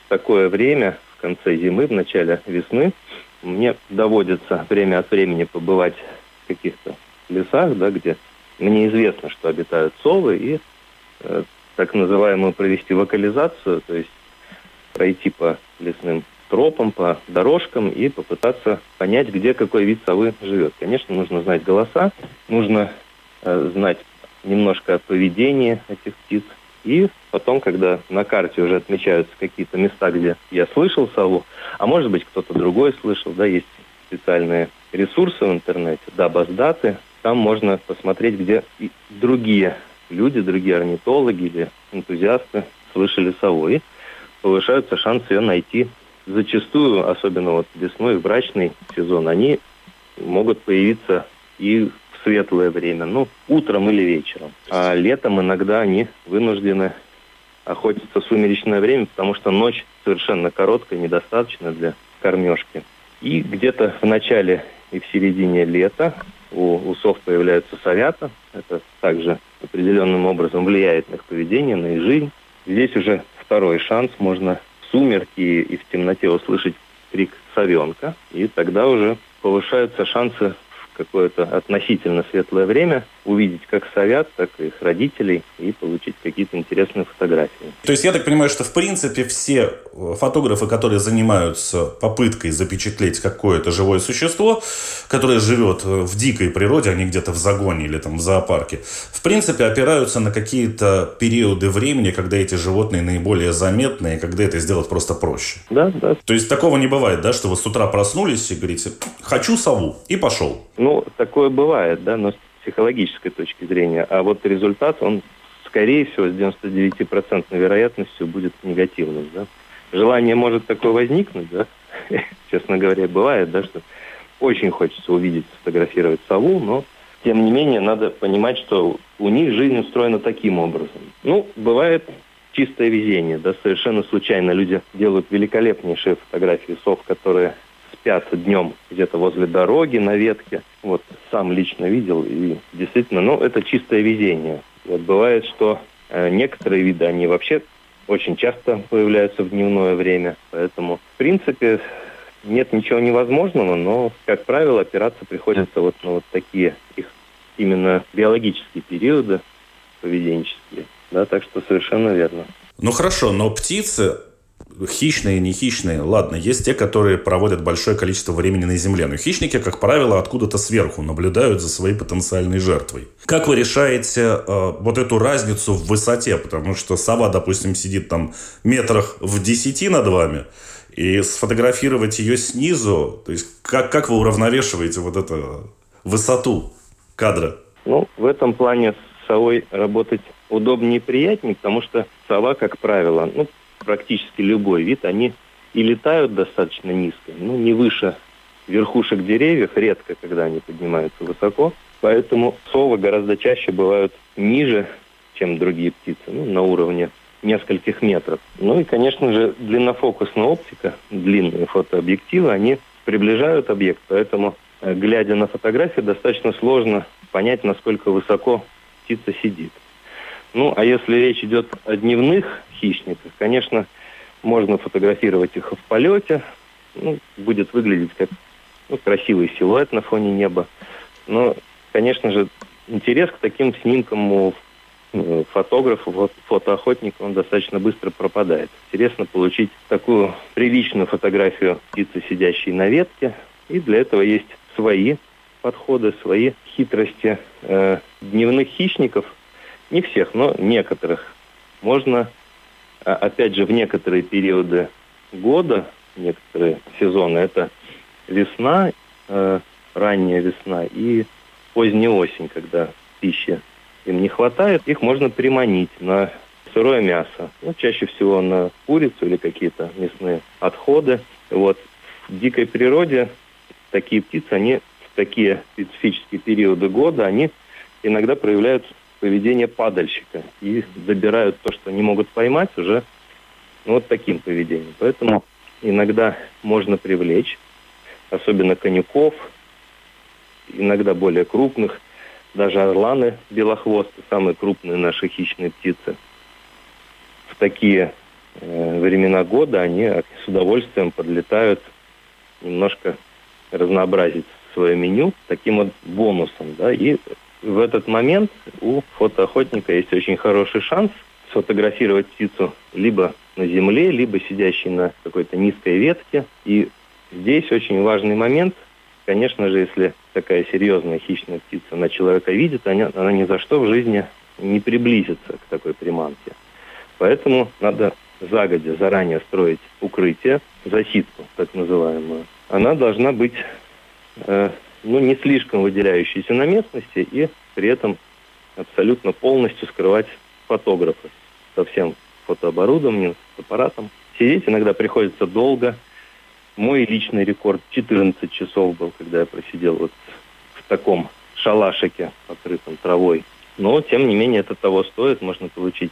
такое 0.09 0.49
время 0.49 0.97
в 1.17 1.21
конце 1.21 1.55
зимы, 1.55 1.87
в 1.87 1.91
начале 1.91 2.41
весны 2.45 2.93
мне 3.41 3.75
доводится 3.89 4.65
время 4.69 4.99
от 4.99 5.11
времени 5.11 5.45
побывать 5.45 5.95
в 6.43 6.47
каких-то 6.47 6.95
лесах, 7.29 7.75
да, 7.77 7.91
где 7.91 8.17
мне 8.59 8.87
известно, 8.87 9.29
что 9.29 9.49
обитают 9.49 9.93
совы, 10.01 10.37
и 10.37 10.59
э, 11.21 11.43
так 11.75 11.93
называемую 11.93 12.53
провести 12.53 12.93
вокализацию, 12.93 13.81
то 13.85 13.95
есть 13.95 14.09
пройти 14.93 15.29
по 15.29 15.57
лесным 15.79 16.23
тропам, 16.49 16.91
по 16.91 17.19
дорожкам 17.27 17.89
и 17.89 18.09
попытаться 18.09 18.79
понять, 18.97 19.29
где 19.29 19.53
какой 19.53 19.85
вид 19.85 19.99
совы 20.05 20.33
живет. 20.41 20.73
Конечно, 20.79 21.15
нужно 21.15 21.41
знать 21.41 21.63
голоса, 21.63 22.11
нужно 22.47 22.91
э, 23.41 23.71
знать 23.73 23.97
немножко 24.43 24.95
о 24.95 24.99
поведении 24.99 25.79
этих 25.87 26.15
птиц. 26.15 26.43
И 26.83 27.09
потом, 27.31 27.59
когда 27.59 27.99
на 28.09 28.23
карте 28.23 28.61
уже 28.61 28.77
отмечаются 28.77 29.33
какие-то 29.39 29.77
места, 29.77 30.09
где 30.11 30.37
я 30.51 30.67
слышал 30.67 31.09
сову, 31.13 31.43
а 31.77 31.85
может 31.85 32.09
быть 32.09 32.23
кто-то 32.23 32.53
другой 32.53 32.93
слышал, 33.01 33.33
да, 33.33 33.45
есть 33.45 33.67
специальные 34.07 34.69
ресурсы 34.93 35.43
в 35.43 35.51
интернете, 35.51 36.03
да, 36.15 36.29
баздаты, 36.29 36.97
там 37.21 37.37
можно 37.37 37.77
посмотреть, 37.77 38.35
где 38.35 38.63
и 38.79 38.89
другие 39.09 39.75
люди, 40.09 40.39
другие 40.39 40.77
орнитологи 40.77 41.43
или 41.43 41.69
энтузиасты 41.91 42.63
слышали 42.93 43.33
сову, 43.41 43.67
и 43.67 43.81
повышаются 44.41 44.95
шансы 44.95 45.33
ее 45.33 45.41
найти. 45.41 45.89
Зачастую, 46.27 47.09
особенно 47.09 47.51
вот 47.51 47.67
весной, 47.73 48.17
в 48.17 48.21
брачный 48.21 48.73
сезон, 48.95 49.27
они 49.27 49.59
могут 50.17 50.61
появиться 50.61 51.25
и 51.57 51.89
светлое 52.23 52.69
время, 52.69 53.05
ну, 53.05 53.27
утром 53.47 53.89
или 53.89 54.01
вечером. 54.01 54.51
А 54.69 54.93
летом 54.93 55.39
иногда 55.39 55.79
они 55.79 56.07
вынуждены 56.25 56.91
охотиться 57.63 58.19
в 58.19 58.25
сумеречное 58.25 58.81
время, 58.81 59.05
потому 59.05 59.33
что 59.35 59.51
ночь 59.51 59.85
совершенно 60.03 60.51
короткая, 60.51 60.99
недостаточно 60.99 61.71
для 61.71 61.93
кормежки. 62.21 62.83
И 63.21 63.41
где-то 63.41 63.95
в 64.01 64.05
начале 64.05 64.63
и 64.91 64.99
в 64.99 65.05
середине 65.07 65.65
лета 65.65 66.13
у 66.51 66.75
усов 66.89 67.19
появляются 67.19 67.77
совята. 67.83 68.29
Это 68.53 68.81
также 69.01 69.39
определенным 69.63 70.25
образом 70.25 70.65
влияет 70.65 71.09
на 71.09 71.15
их 71.15 71.23
поведение, 71.25 71.75
на 71.75 71.95
их 71.95 72.01
жизнь. 72.01 72.31
Здесь 72.65 72.95
уже 72.95 73.23
второй 73.39 73.79
шанс. 73.79 74.11
Можно 74.19 74.59
в 74.76 74.76
сумерки 74.91 75.41
и 75.41 75.77
в 75.77 75.85
темноте 75.91 76.29
услышать 76.29 76.75
крик 77.11 77.31
совенка. 77.55 78.15
И 78.31 78.47
тогда 78.47 78.87
уже 78.87 79.17
повышаются 79.41 80.05
шансы 80.05 80.55
какое-то 80.93 81.43
относительно 81.43 82.25
светлое 82.31 82.65
время, 82.65 83.05
увидеть 83.27 83.61
как 83.69 83.83
совят, 83.93 84.29
так 84.35 84.49
и 84.57 84.67
их 84.67 84.81
родителей 84.81 85.43
и 85.59 85.73
получить 85.73 86.15
какие-то 86.23 86.57
интересные 86.57 87.05
фотографии. 87.05 87.73
То 87.83 87.91
есть 87.91 88.03
я 88.03 88.13
так 88.13 88.25
понимаю, 88.25 88.49
что 88.49 88.63
в 88.63 88.73
принципе 88.73 89.25
все 89.25 89.73
э, 89.93 90.13
фотографы, 90.17 90.65
которые 90.65 90.99
занимаются 90.99 91.85
попыткой 91.85 92.51
запечатлеть 92.51 93.19
какое-то 93.19 93.71
живое 93.71 93.99
существо, 93.99 94.63
которое 95.09 95.39
живет 95.39 95.81
э, 95.83 96.01
в 96.01 96.15
дикой 96.15 96.49
природе, 96.49 96.89
а 96.89 96.95
не 96.95 97.05
где-то 97.05 97.31
в 97.31 97.37
загоне 97.37 97.85
или 97.85 97.97
там 97.97 98.17
в 98.17 98.21
зоопарке, 98.21 98.79
в 99.11 99.21
принципе 99.21 99.65
опираются 99.65 100.19
на 100.19 100.31
какие-то 100.31 101.13
периоды 101.19 101.69
времени, 101.69 102.11
когда 102.11 102.37
эти 102.37 102.55
животные 102.55 103.01
наиболее 103.01 103.51
заметны, 103.51 104.15
и 104.15 104.19
когда 104.19 104.43
это 104.43 104.59
сделать 104.59 104.87
просто 104.87 105.13
проще. 105.13 105.59
Да, 105.69 105.91
да. 105.91 106.15
То 106.25 106.33
есть 106.33 106.47
такого 106.47 106.77
не 106.77 106.87
бывает, 106.87 107.21
да, 107.21 107.33
что 107.33 107.49
вы 107.49 107.57
с 107.57 107.65
утра 107.65 107.87
проснулись 107.87 108.49
и 108.51 108.55
говорите, 108.55 108.91
хочу 109.21 109.57
сову, 109.57 109.97
и 110.07 110.15
пошел. 110.15 110.61
Ну, 110.77 111.03
такое 111.17 111.49
бывает, 111.49 112.03
да, 112.03 112.15
но 112.15 112.33
психологической 112.67 113.31
точки 113.31 113.63
зрения. 113.63 114.05
А 114.09 114.23
вот 114.23 114.45
результат, 114.45 115.01
он, 115.01 115.21
скорее 115.65 116.05
всего, 116.05 116.27
с 116.27 116.31
99% 116.31 117.45
вероятностью 117.51 118.27
будет 118.27 118.53
негативным, 118.63 119.29
да. 119.33 119.45
Желание 119.93 120.35
может 120.35 120.65
такое 120.65 120.91
возникнуть, 120.91 121.47
да, 121.49 121.65
честно 122.51 122.77
говоря, 122.77 123.07
бывает, 123.07 123.51
да, 123.51 123.63
что 123.63 123.81
очень 124.41 124.69
хочется 124.69 125.13
увидеть, 125.13 125.45
сфотографировать 125.53 126.19
сову, 126.27 126.59
но 126.59 126.83
тем 127.23 127.45
не 127.45 127.51
менее 127.51 127.79
надо 127.79 128.09
понимать, 128.09 128.57
что 128.57 128.97
у 129.17 129.29
них 129.29 129.53
жизнь 129.53 129.77
устроена 129.79 130.19
таким 130.19 130.59
образом. 130.59 131.01
Ну, 131.23 131.47
бывает 131.55 132.03
чистое 132.51 132.89
везение, 132.89 133.37
да, 133.37 133.55
совершенно 133.63 134.03
случайно 134.03 134.51
люди 134.51 134.81
делают 134.93 135.27
великолепнейшие 135.29 136.17
фотографии 136.17 136.77
сов, 136.83 137.01
которые 137.07 137.55
спят 138.07 138.25
днем 138.31 138.73
где-то 138.89 139.17
возле 139.17 139.47
дороги 139.47 139.97
на 139.97 140.15
ветке. 140.15 140.61
Вот 140.81 141.03
сам 141.29 141.51
лично 141.51 141.85
видел 141.85 142.23
и 142.23 142.55
действительно, 142.71 143.21
ну, 143.21 143.39
это 143.39 143.61
чистое 143.61 143.99
везение. 143.99 144.61
Вот 144.85 145.01
бывает, 145.01 145.45
что 145.45 145.79
э, 146.09 146.29
некоторые 146.29 146.83
виды, 146.83 147.05
они 147.05 147.27
вообще 147.27 147.61
очень 148.07 148.37
часто 148.37 148.81
появляются 148.89 149.43
в 149.43 149.49
дневное 149.49 149.95
время. 149.95 150.37
Поэтому, 150.51 150.97
в 150.97 151.17
принципе, 151.17 151.81
нет 152.45 152.71
ничего 152.71 152.99
невозможного, 152.99 153.75
но, 153.75 154.13
как 154.25 154.45
правило, 154.45 154.81
опираться 154.81 155.25
приходится 155.25 155.81
вот 155.81 155.95
на 156.03 156.11
вот 156.11 156.23
такие 156.31 156.75
их 156.95 157.07
именно 157.57 158.05
биологические 158.13 158.83
периоды 158.87 159.41
поведенческие. 159.99 160.85
Да, 161.11 161.25
так 161.25 161.43
что 161.43 161.61
совершенно 161.67 162.09
верно. 162.09 162.45
Ну 162.77 162.91
хорошо, 162.91 163.33
но 163.33 163.49
птицы, 163.49 164.19
хищные, 164.85 165.39
не 165.39 165.53
хищные, 165.53 166.01
ладно, 166.01 166.35
есть 166.35 166.65
те, 166.65 166.73
которые 166.73 167.17
проводят 167.17 167.63
большое 167.63 167.97
количество 167.97 168.31
времени 168.31 168.65
на 168.65 168.77
земле, 168.77 169.07
но 169.07 169.17
хищники, 169.17 169.59
как 169.59 169.79
правило, 169.79 170.19
откуда-то 170.19 170.57
сверху 170.57 171.01
наблюдают 171.01 171.61
за 171.61 171.69
своей 171.69 171.95
потенциальной 171.95 172.59
жертвой. 172.59 173.07
Как 173.25 173.47
вы 173.47 173.55
решаете 173.55 174.21
э, 174.21 174.73
вот 174.79 174.97
эту 174.97 175.17
разницу 175.17 175.73
в 175.73 175.87
высоте? 175.87 176.37
Потому 176.37 176.75
что 176.75 176.95
сова, 176.97 177.29
допустим, 177.29 177.75
сидит 177.75 178.07
там 178.09 178.33
метрах 178.63 179.17
в 179.19 179.41
десяти 179.41 179.89
над 179.89 180.07
вами, 180.07 180.45
и 180.91 181.21
сфотографировать 181.21 182.17
ее 182.19 182.37
снизу, 182.37 183.21
то 183.25 183.31
есть 183.31 183.61
как, 183.61 183.91
как 183.91 184.09
вы 184.09 184.17
уравновешиваете 184.17 184.99
вот 184.99 185.15
эту 185.15 185.71
высоту 186.03 186.73
кадра? 187.15 187.57
Ну, 187.85 188.07
в 188.17 188.25
этом 188.25 188.53
плане 188.53 188.93
с 188.93 189.27
совой 189.27 189.65
работать 189.71 190.21
удобнее 190.49 190.97
и 190.97 190.99
приятнее, 190.99 191.55
потому 191.55 191.81
что 191.81 192.07
сова, 192.27 192.55
как 192.55 192.79
правило, 192.79 193.29
ну, 193.33 193.47
практически 193.87 194.41
любой 194.41 194.83
вид, 194.83 195.05
они 195.05 195.33
и 195.73 195.81
летают 195.81 196.35
достаточно 196.35 196.91
низко, 196.91 197.31
ну, 197.39 197.57
не 197.57 197.71
выше 197.73 198.15
верхушек 198.67 199.25
деревьев, 199.25 199.71
редко, 199.75 200.15
когда 200.19 200.43
они 200.43 200.59
поднимаются 200.59 201.23
высоко. 201.23 201.71
Поэтому 202.01 202.55
совы 202.71 202.97
гораздо 202.97 203.37
чаще 203.37 203.71
бывают 203.71 204.13
ниже, 204.35 204.87
чем 205.35 205.57
другие 205.57 205.91
птицы, 205.91 206.19
ну, 206.27 206.43
на 206.45 206.61
уровне 206.61 207.09
нескольких 207.41 208.01
метров. 208.01 208.39
Ну 208.59 208.81
и, 208.81 208.83
конечно 208.83 209.31
же, 209.31 209.55
длиннофокусная 209.57 210.43
оптика, 210.43 210.95
длинные 211.09 211.65
фотообъективы, 211.65 212.51
они 212.51 212.77
приближают 213.05 213.69
объект, 213.69 214.01
поэтому, 214.09 214.55
э, 214.81 214.93
глядя 214.93 215.35
на 215.35 215.47
фотографии, 215.47 216.01
достаточно 216.01 216.51
сложно 216.53 217.05
понять, 217.31 217.63
насколько 217.63 218.11
высоко 218.11 218.65
птица 219.05 219.33
сидит. 219.41 219.71
Ну, 220.57 220.73
а 220.75 220.83
если 220.83 221.15
речь 221.17 221.43
идет 221.43 221.67
о 221.85 221.95
дневных 221.95 222.63
хищниках, 222.79 223.31
конечно, 223.37 223.85
можно 224.41 224.79
фотографировать 224.79 225.55
их 225.55 225.71
в 225.71 225.77
полете. 225.87 226.41
Ну, 226.95 227.19
будет 227.37 227.73
выглядеть 227.73 228.09
как 228.17 228.29
ну, 228.89 228.97
красивый 228.97 229.51
силуэт 229.59 229.91
на 229.91 230.01
фоне 230.01 230.31
неба. 230.31 230.65
Но, 231.27 231.55
конечно 231.91 232.31
же, 232.31 232.47
интерес 232.87 233.29
к 233.29 233.37
таким 233.37 233.75
снимкам 233.83 234.31
у 234.31 234.53
э, 235.13 235.43
фотографа, 235.51 236.09
вот, 236.09 236.31
фотоохотника, 236.47 237.21
он 237.21 237.33
достаточно 237.33 237.79
быстро 237.79 238.09
пропадает. 238.09 238.71
Интересно 238.91 239.27
получить 239.27 239.69
такую 239.89 240.33
приличную 240.55 241.05
фотографию 241.05 241.79
птицы, 241.91 242.23
сидящей 242.27 242.71
на 242.71 242.87
ветке. 242.87 243.35
И 243.69 243.79
для 243.79 243.99
этого 243.99 244.21
есть 244.21 244.47
свои 244.75 245.17
подходы, 245.61 246.15
свои 246.23 246.53
хитрости. 246.75 247.37
Э, 247.61 247.99
дневных 248.21 248.69
хищников 248.69 249.25
не 249.91 250.01
всех, 250.01 250.33
но 250.33 250.55
некоторых, 250.57 251.33
можно, 251.81 252.29
а, 253.05 253.15
опять 253.15 253.55
же, 253.55 253.65
в 253.65 253.71
некоторые 253.71 254.23
периоды 254.23 254.89
года, 255.31 255.85
некоторые 256.15 256.79
сезоны, 256.99 257.39
это 257.39 257.69
весна, 258.27 258.91
э, 259.27 259.59
ранняя 259.93 260.41
весна 260.41 260.85
и 260.85 261.25
поздняя 261.73 262.09
осень, 262.09 262.49
когда 262.49 262.89
пищи 263.19 263.61
им 264.05 264.21
не 264.21 264.29
хватает, 264.29 264.83
их 264.85 265.01
можно 265.01 265.29
приманить 265.29 265.89
на 265.99 266.31
сырое 266.73 267.01
мясо. 267.01 267.51
Ну, 267.61 267.73
чаще 267.77 268.05
всего 268.05 268.41
на 268.41 268.71
курицу 268.85 269.25
или 269.25 269.37
какие-то 269.37 269.91
мясные 269.97 270.41
отходы. 270.59 271.19
Вот. 271.49 271.77
В 272.27 272.39
дикой 272.39 272.65
природе 272.65 273.29
такие 273.91 274.21
птицы, 274.21 274.51
они 274.51 274.77
в 274.77 275.15
такие 275.15 275.63
специфические 275.73 276.39
периоды 276.39 276.89
года, 276.89 277.25
они 277.25 277.49
иногда 278.03 278.35
проявляют 278.35 278.85
поведение 279.19 279.67
падальщика 279.67 280.43
и 280.61 280.83
забирают 281.05 281.57
то, 281.61 281.71
что 281.73 281.91
не 281.91 282.01
могут 282.01 282.27
поймать 282.29 282.69
уже 282.77 283.03
ну, 283.85 283.93
вот 283.93 284.07
таким 284.07 284.39
поведением. 284.39 284.93
Поэтому 284.99 285.43
иногда 285.81 286.37
можно 286.63 286.97
привлечь, 286.97 287.57
особенно 288.29 288.75
конюков, 288.75 289.33
иногда 290.73 291.13
более 291.13 291.45
крупных, 291.45 292.01
даже 292.53 292.81
орланы 292.81 293.37
белохвосты, 293.49 294.21
самые 294.29 294.55
крупные 294.55 294.97
наши 294.97 295.27
хищные 295.27 295.71
птицы. 295.71 296.15
В 297.47 297.55
такие 297.55 298.13
э, 298.59 298.99
времена 298.99 299.43
года 299.43 299.81
они 299.81 300.03
с 300.03 300.47
удовольствием 300.47 301.11
подлетают 301.11 301.81
немножко 302.61 303.15
разнообразить 303.71 304.45
свое 304.73 304.95
меню 304.95 305.33
таким 305.47 305.77
вот 305.77 305.93
бонусом, 306.03 306.75
да, 306.77 306.91
и 306.91 307.17
в 307.61 307.79
этот 307.79 308.07
момент 308.07 308.51
у 308.81 309.01
фотоохотника 309.17 309.93
есть 309.93 310.13
очень 310.13 310.37
хороший 310.37 310.81
шанс 310.81 311.11
сфотографировать 311.49 312.27
птицу 312.27 312.73
либо 312.93 313.33
на 313.55 313.65
земле, 313.65 314.11
либо 314.11 314.39
сидящей 314.39 314.91
на 314.91 315.13
какой-то 315.23 315.57
низкой 315.57 315.97
ветке. 315.97 316.45
И 316.65 316.89
здесь 317.31 317.71
очень 317.71 318.01
важный 318.03 318.35
момент. 318.35 318.75
Конечно 319.25 319.69
же, 319.69 319.79
если 319.79 320.13
такая 320.33 320.65
серьезная 320.71 321.19
хищная 321.19 321.59
птица 321.59 321.95
на 321.95 322.09
человека 322.09 322.51
видит, 322.51 322.87
она, 322.87 323.11
она 323.15 323.31
ни 323.31 323.43
за 323.45 323.59
что 323.59 323.79
в 323.79 323.87
жизни 323.87 324.25
не 324.57 324.79
приблизится 324.79 325.53
к 325.53 325.69
такой 325.69 325.93
приманке. 325.93 326.51
Поэтому 327.17 327.69
надо 327.79 328.13
загодя, 328.39 328.95
заранее 328.95 329.39
строить 329.41 329.79
укрытие, 329.99 330.61
засидку 330.85 331.45
так 331.55 331.73
называемую. 331.73 332.45
Она 332.69 332.93
должна 332.93 333.31
быть 333.31 333.53
э, 334.45 334.69
ну, 335.03 335.19
не 335.19 335.35
слишком 335.35 335.81
выделяющиеся 335.81 336.53
на 336.53 336.65
местности 336.65 337.27
и 337.31 337.49
при 337.75 337.89
этом 337.89 338.17
абсолютно 338.75 339.31
полностью 339.31 339.87
скрывать 339.87 340.27
фотографа 340.67 341.29
со 341.75 341.85
всем 341.85 342.15
фотооборудованием, 342.45 343.35
с 343.55 343.59
аппаратом. 343.59 344.09
Сидеть 344.37 344.63
иногда 344.67 344.93
приходится 344.93 345.45
долго. 345.45 345.95
Мой 346.75 347.05
личный 347.05 347.43
рекорд 347.43 347.81
14 347.91 348.51
часов 348.51 348.97
был, 348.97 349.11
когда 349.17 349.41
я 349.41 349.45
просидел 349.45 349.95
вот 349.95 350.11
в 350.75 350.83
таком 350.87 351.29
шалашике, 351.55 352.31
покрытом 352.47 352.97
травой. 352.97 353.43
Но, 353.77 354.01
тем 354.01 354.27
не 354.27 354.35
менее, 354.35 354.61
это 354.61 354.75
того 354.75 355.03
стоит. 355.03 355.41
Можно 355.41 355.69
получить 355.69 356.11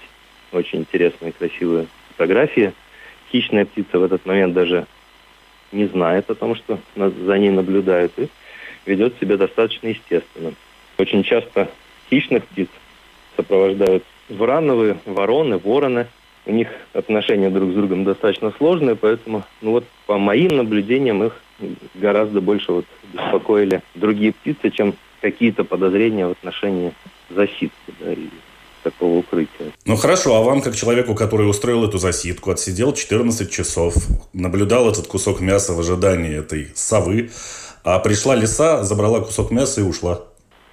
очень 0.52 0.80
интересные, 0.80 1.32
красивые 1.32 1.88
фотографии. 2.10 2.74
Хищная 3.32 3.66
птица 3.66 4.00
в 4.00 4.04
этот 4.04 4.26
момент 4.26 4.54
даже 4.54 4.86
не 5.72 5.86
знает 5.86 6.30
о 6.30 6.36
том, 6.36 6.56
что 6.56 6.80
за 6.96 7.38
ней 7.38 7.50
наблюдают, 7.50 8.14
и 8.18 8.30
ведет 8.86 9.16
себя 9.20 9.38
достаточно 9.38 9.88
естественно. 9.88 10.54
Очень 10.98 11.24
часто 11.24 11.70
хищных 12.10 12.46
птиц 12.46 12.70
сопровождают 13.36 14.04
врановые, 14.30 14.98
вороны, 15.06 15.58
вороны. 15.58 16.08
У 16.46 16.52
них 16.52 16.68
отношения 16.94 17.50
друг 17.50 17.72
с 17.72 17.74
другом 17.74 18.04
достаточно 18.04 18.52
сложные, 18.58 18.96
поэтому, 18.96 19.44
ну 19.62 19.72
вот, 19.72 19.86
по 20.06 20.18
моим 20.18 20.58
наблюдениям, 20.58 21.24
их 21.24 21.42
гораздо 21.96 22.40
больше 22.40 22.72
вот 22.72 22.86
беспокоили 23.14 23.82
другие 23.96 24.34
птицы, 24.34 24.70
чем 24.70 24.96
какие-то 25.22 25.64
подозрения 25.64 26.28
в 26.28 26.32
отношении 26.32 26.94
засидки, 27.30 27.94
да, 28.00 28.12
или 28.12 28.30
такого 28.84 29.18
укрытия. 29.18 29.72
Ну 29.86 29.96
хорошо, 29.96 30.36
а 30.36 30.42
вам, 30.42 30.62
как 30.62 30.76
человеку, 30.76 31.16
который 31.16 31.50
устроил 31.50 31.86
эту 31.86 31.98
засидку, 31.98 32.52
отсидел 32.52 32.94
14 32.94 33.52
часов, 33.52 33.96
наблюдал 34.34 34.90
этот 34.90 35.08
кусок 35.08 35.42
мяса 35.42 35.74
в 35.74 35.80
ожидании 35.80 36.38
этой 36.38 36.68
совы, 36.76 37.32
а 37.86 38.00
пришла 38.00 38.36
лиса, 38.36 38.84
забрала 38.84 39.22
кусок 39.22 39.52
мяса 39.52 39.82
и 39.82 39.84
ушла. 39.84 40.24